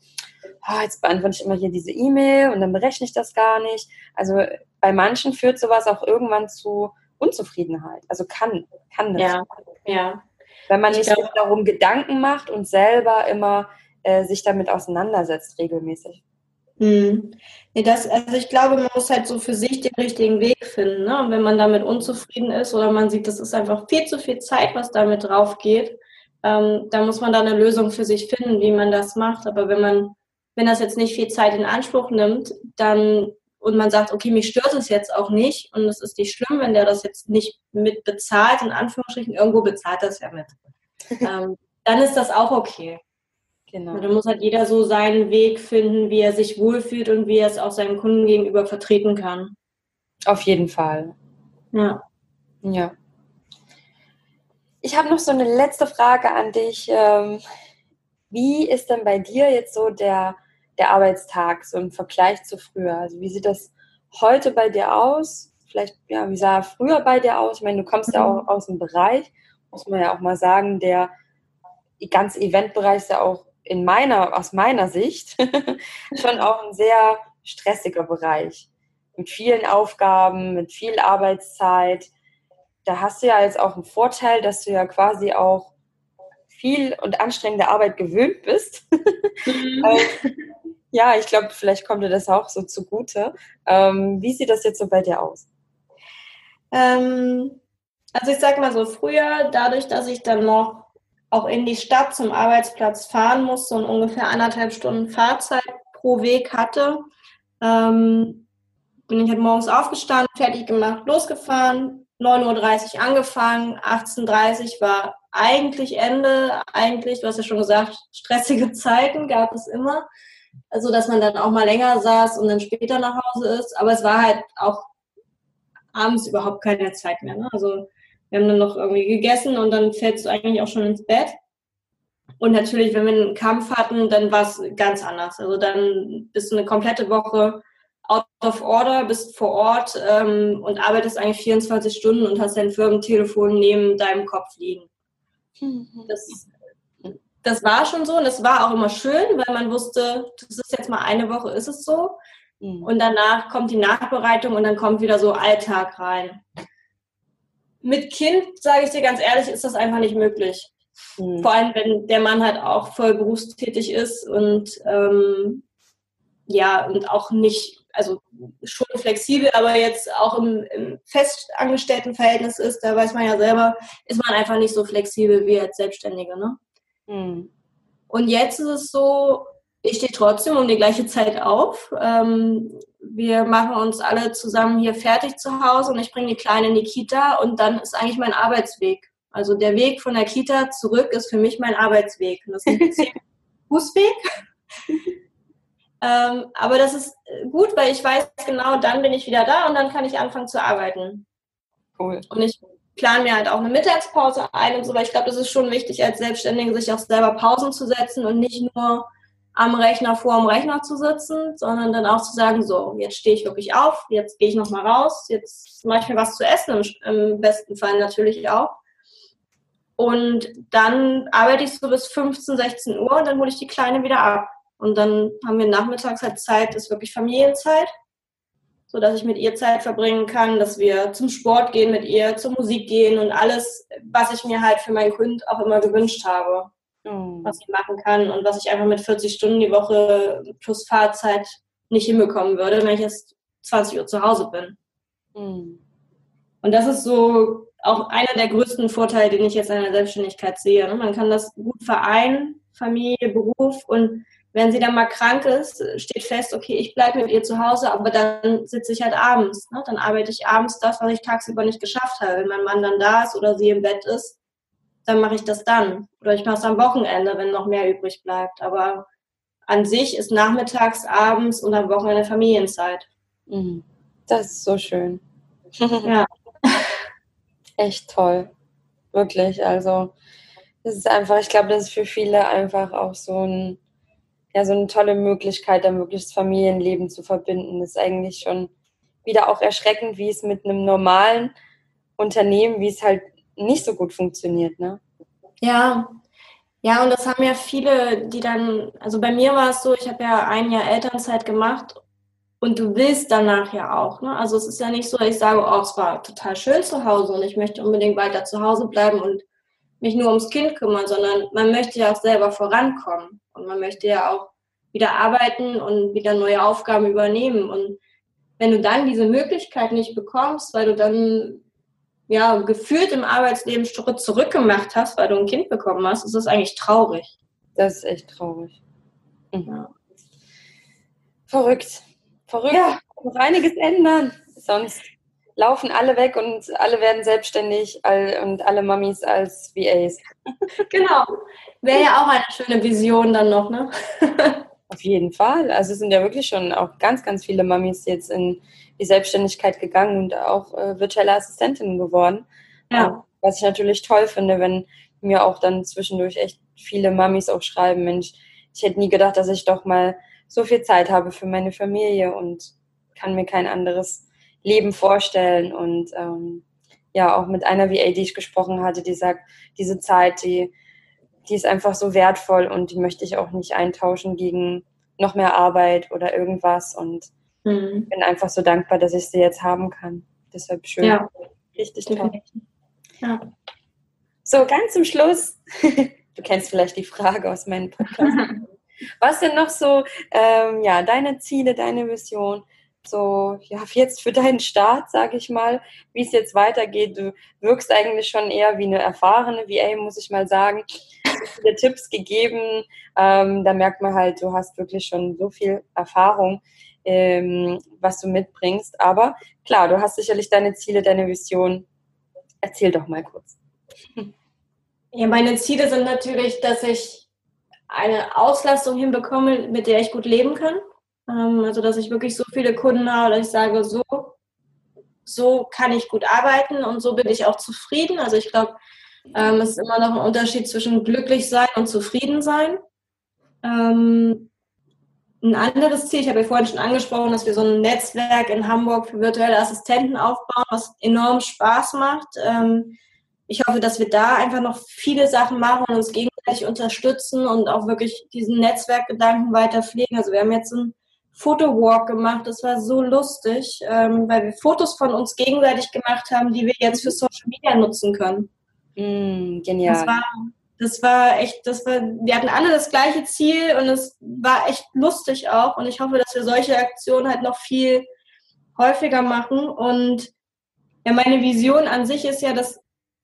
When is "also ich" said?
18.07-18.47, 98.13-98.39, 428.19-428.51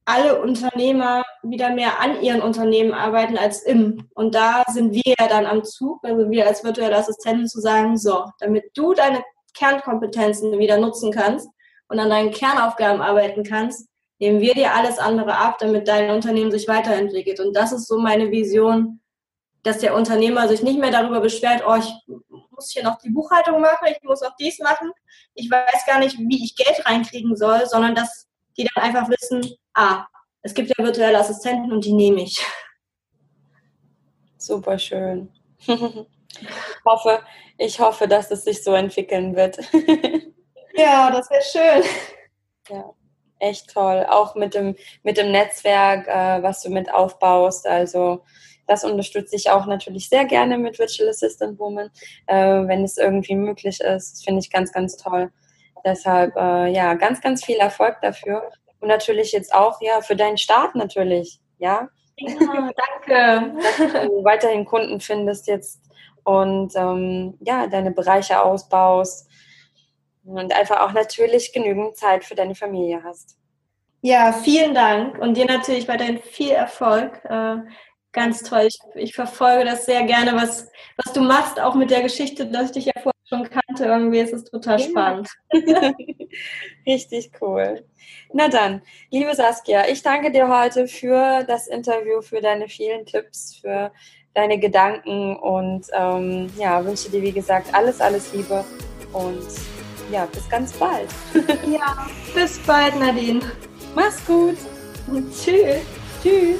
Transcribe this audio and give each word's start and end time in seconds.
alle 0.05 0.41
Unternehmer 0.41 1.23
wieder 1.43 1.69
mehr 1.69 1.99
an 1.99 2.21
ihren 2.21 2.41
Unternehmen 2.41 2.93
arbeiten 2.93 3.37
als 3.37 3.63
im. 3.63 4.09
Und 4.15 4.35
da 4.35 4.63
sind 4.67 4.93
wir 4.93 5.15
ja 5.19 5.27
dann 5.27 5.45
am 5.45 5.63
Zug, 5.63 5.99
also 6.03 6.29
wir 6.29 6.47
als 6.47 6.63
virtuelle 6.63 6.97
Assistenten 6.97 7.47
zu 7.47 7.61
sagen, 7.61 7.97
so, 7.97 8.25
damit 8.39 8.71
du 8.73 8.93
deine 8.93 9.23
Kernkompetenzen 9.53 10.57
wieder 10.57 10.77
nutzen 10.77 11.11
kannst 11.11 11.47
und 11.87 11.99
an 11.99 12.09
deinen 12.09 12.31
Kernaufgaben 12.31 13.01
arbeiten 13.01 13.43
kannst, 13.43 13.87
nehmen 14.19 14.39
wir 14.39 14.53
dir 14.53 14.73
alles 14.73 14.97
andere 14.99 15.35
ab, 15.35 15.57
damit 15.59 15.87
dein 15.87 16.09
Unternehmen 16.11 16.51
sich 16.51 16.67
weiterentwickelt. 16.67 17.39
Und 17.39 17.55
das 17.55 17.71
ist 17.71 17.87
so 17.87 17.99
meine 17.99 18.31
Vision, 18.31 18.99
dass 19.63 19.79
der 19.79 19.95
Unternehmer 19.95 20.47
sich 20.47 20.63
nicht 20.63 20.79
mehr 20.79 20.91
darüber 20.91 21.19
beschwert, 21.19 21.63
oh, 21.67 21.75
ich 21.75 21.91
muss 22.49 22.71
hier 22.71 22.83
noch 22.83 22.97
die 22.97 23.09
Buchhaltung 23.09 23.61
machen, 23.61 23.87
ich 23.89 24.01
muss 24.03 24.23
auch 24.23 24.35
dies 24.39 24.59
machen, 24.59 24.91
ich 25.35 25.49
weiß 25.49 25.85
gar 25.85 25.99
nicht, 25.99 26.17
wie 26.17 26.43
ich 26.43 26.55
Geld 26.55 26.85
reinkriegen 26.85 27.35
soll, 27.35 27.65
sondern 27.67 27.93
dass 27.95 28.27
die 28.57 28.67
dann 28.73 28.83
einfach 28.83 29.09
wissen, 29.09 29.55
ah, 29.73 30.05
es 30.41 30.53
gibt 30.53 30.69
ja 30.69 30.83
virtuelle 30.83 31.19
Assistenten 31.19 31.71
und 31.71 31.85
die 31.85 31.93
nehme 31.93 32.23
ich. 32.23 32.43
Super 34.37 34.79
schön. 34.79 35.31
Ich 35.67 36.85
hoffe, 36.85 37.19
ich 37.57 37.79
hoffe, 37.79 38.07
dass 38.07 38.31
es 38.31 38.45
sich 38.45 38.63
so 38.63 38.73
entwickeln 38.73 39.35
wird. 39.35 39.59
Ja, 40.73 41.11
das 41.11 41.29
wäre 41.29 41.41
schön. 41.43 41.83
Ja, 42.69 42.93
echt 43.39 43.73
toll. 43.73 44.05
Auch 44.09 44.35
mit 44.35 44.55
dem, 44.55 44.75
mit 45.03 45.17
dem 45.17 45.31
Netzwerk, 45.31 46.07
äh, 46.07 46.41
was 46.41 46.63
du 46.63 46.69
mit 46.69 46.91
aufbaust. 46.93 47.67
Also 47.67 48.23
das 48.67 48.83
unterstütze 48.83 49.35
ich 49.35 49.49
auch 49.49 49.65
natürlich 49.65 50.07
sehr 50.09 50.25
gerne 50.25 50.57
mit 50.57 50.79
Virtual 50.79 51.09
Assistant 51.09 51.59
Woman, 51.59 51.89
äh, 52.27 52.35
wenn 52.67 52.83
es 52.83 52.97
irgendwie 52.97 53.35
möglich 53.35 53.81
ist. 53.81 54.13
Das 54.13 54.23
finde 54.23 54.39
ich 54.39 54.49
ganz, 54.49 54.71
ganz 54.71 54.95
toll. 54.95 55.31
Deshalb, 55.83 56.35
äh, 56.37 56.71
ja, 56.71 56.93
ganz, 56.93 57.21
ganz 57.21 57.43
viel 57.43 57.57
Erfolg 57.57 57.97
dafür. 58.01 58.49
Und 58.81 58.89
natürlich 58.89 59.31
jetzt 59.31 59.53
auch, 59.53 59.79
ja, 59.81 60.01
für 60.01 60.15
deinen 60.15 60.37
Start 60.37 60.75
natürlich, 60.75 61.39
ja. 61.57 61.87
Ja, 62.17 62.71
danke. 63.07 63.53
Dass 63.61 63.77
du 64.07 64.23
weiterhin 64.23 64.65
Kunden 64.65 64.99
findest 64.99 65.47
jetzt 65.47 65.81
und 66.23 66.75
ähm, 66.75 67.37
ja, 67.39 67.67
deine 67.67 67.91
Bereiche 67.91 68.43
ausbaust 68.43 69.27
und 70.23 70.53
einfach 70.53 70.81
auch 70.81 70.91
natürlich 70.91 71.53
genügend 71.53 71.95
Zeit 71.95 72.23
für 72.23 72.35
deine 72.35 72.55
Familie 72.55 73.01
hast. 73.03 73.37
Ja, 74.01 74.33
vielen 74.33 74.73
Dank 74.73 75.17
und 75.19 75.35
dir 75.35 75.45
natürlich 75.45 75.87
weiterhin 75.87 76.19
viel 76.19 76.51
Erfolg. 76.51 77.23
Äh, 77.25 77.57
ganz 78.11 78.43
toll. 78.43 78.67
Ich, 78.67 78.79
ich, 78.95 79.15
verfolge 79.15 79.65
das 79.65 79.85
sehr 79.85 80.03
gerne, 80.03 80.33
was, 80.35 80.69
was 81.03 81.13
du 81.13 81.21
machst, 81.21 81.59
auch 81.59 81.75
mit 81.75 81.91
der 81.91 82.01
Geschichte, 82.01 82.45
dass 82.47 82.67
ich 82.67 82.71
dich 82.71 82.85
ja 82.85 82.93
vorher 82.95 83.10
schon 83.31 83.49
kannte. 83.49 83.85
Irgendwie 83.85 84.19
ist 84.19 84.33
es 84.33 84.43
total 84.45 84.79
ja. 84.79 84.89
spannend. 84.89 85.29
Richtig 86.85 87.31
cool. 87.41 87.83
Na 88.33 88.47
dann, 88.47 88.81
liebe 89.09 89.33
Saskia, 89.35 89.87
ich 89.87 90.01
danke 90.01 90.31
dir 90.31 90.47
heute 90.47 90.87
für 90.87 91.43
das 91.43 91.67
Interview, 91.67 92.21
für 92.21 92.41
deine 92.41 92.67
vielen 92.67 93.05
Tipps, 93.05 93.57
für 93.61 93.91
deine 94.33 94.59
Gedanken 94.59 95.35
und 95.35 95.87
ähm, 95.93 96.49
ja, 96.57 96.83
wünsche 96.85 97.09
dir, 97.09 97.21
wie 97.21 97.33
gesagt, 97.33 97.73
alles, 97.73 97.99
alles 97.99 98.33
Liebe 98.33 98.63
und 99.13 99.43
ja, 100.11 100.25
bis 100.25 100.49
ganz 100.49 100.73
bald. 100.73 101.09
ja, 101.67 102.07
bis 102.33 102.59
bald, 102.59 102.97
Nadine. 102.99 103.41
Mach's 103.95 104.25
gut. 104.25 104.57
Tschüss. 105.33 105.81
Tschüss. 106.21 106.59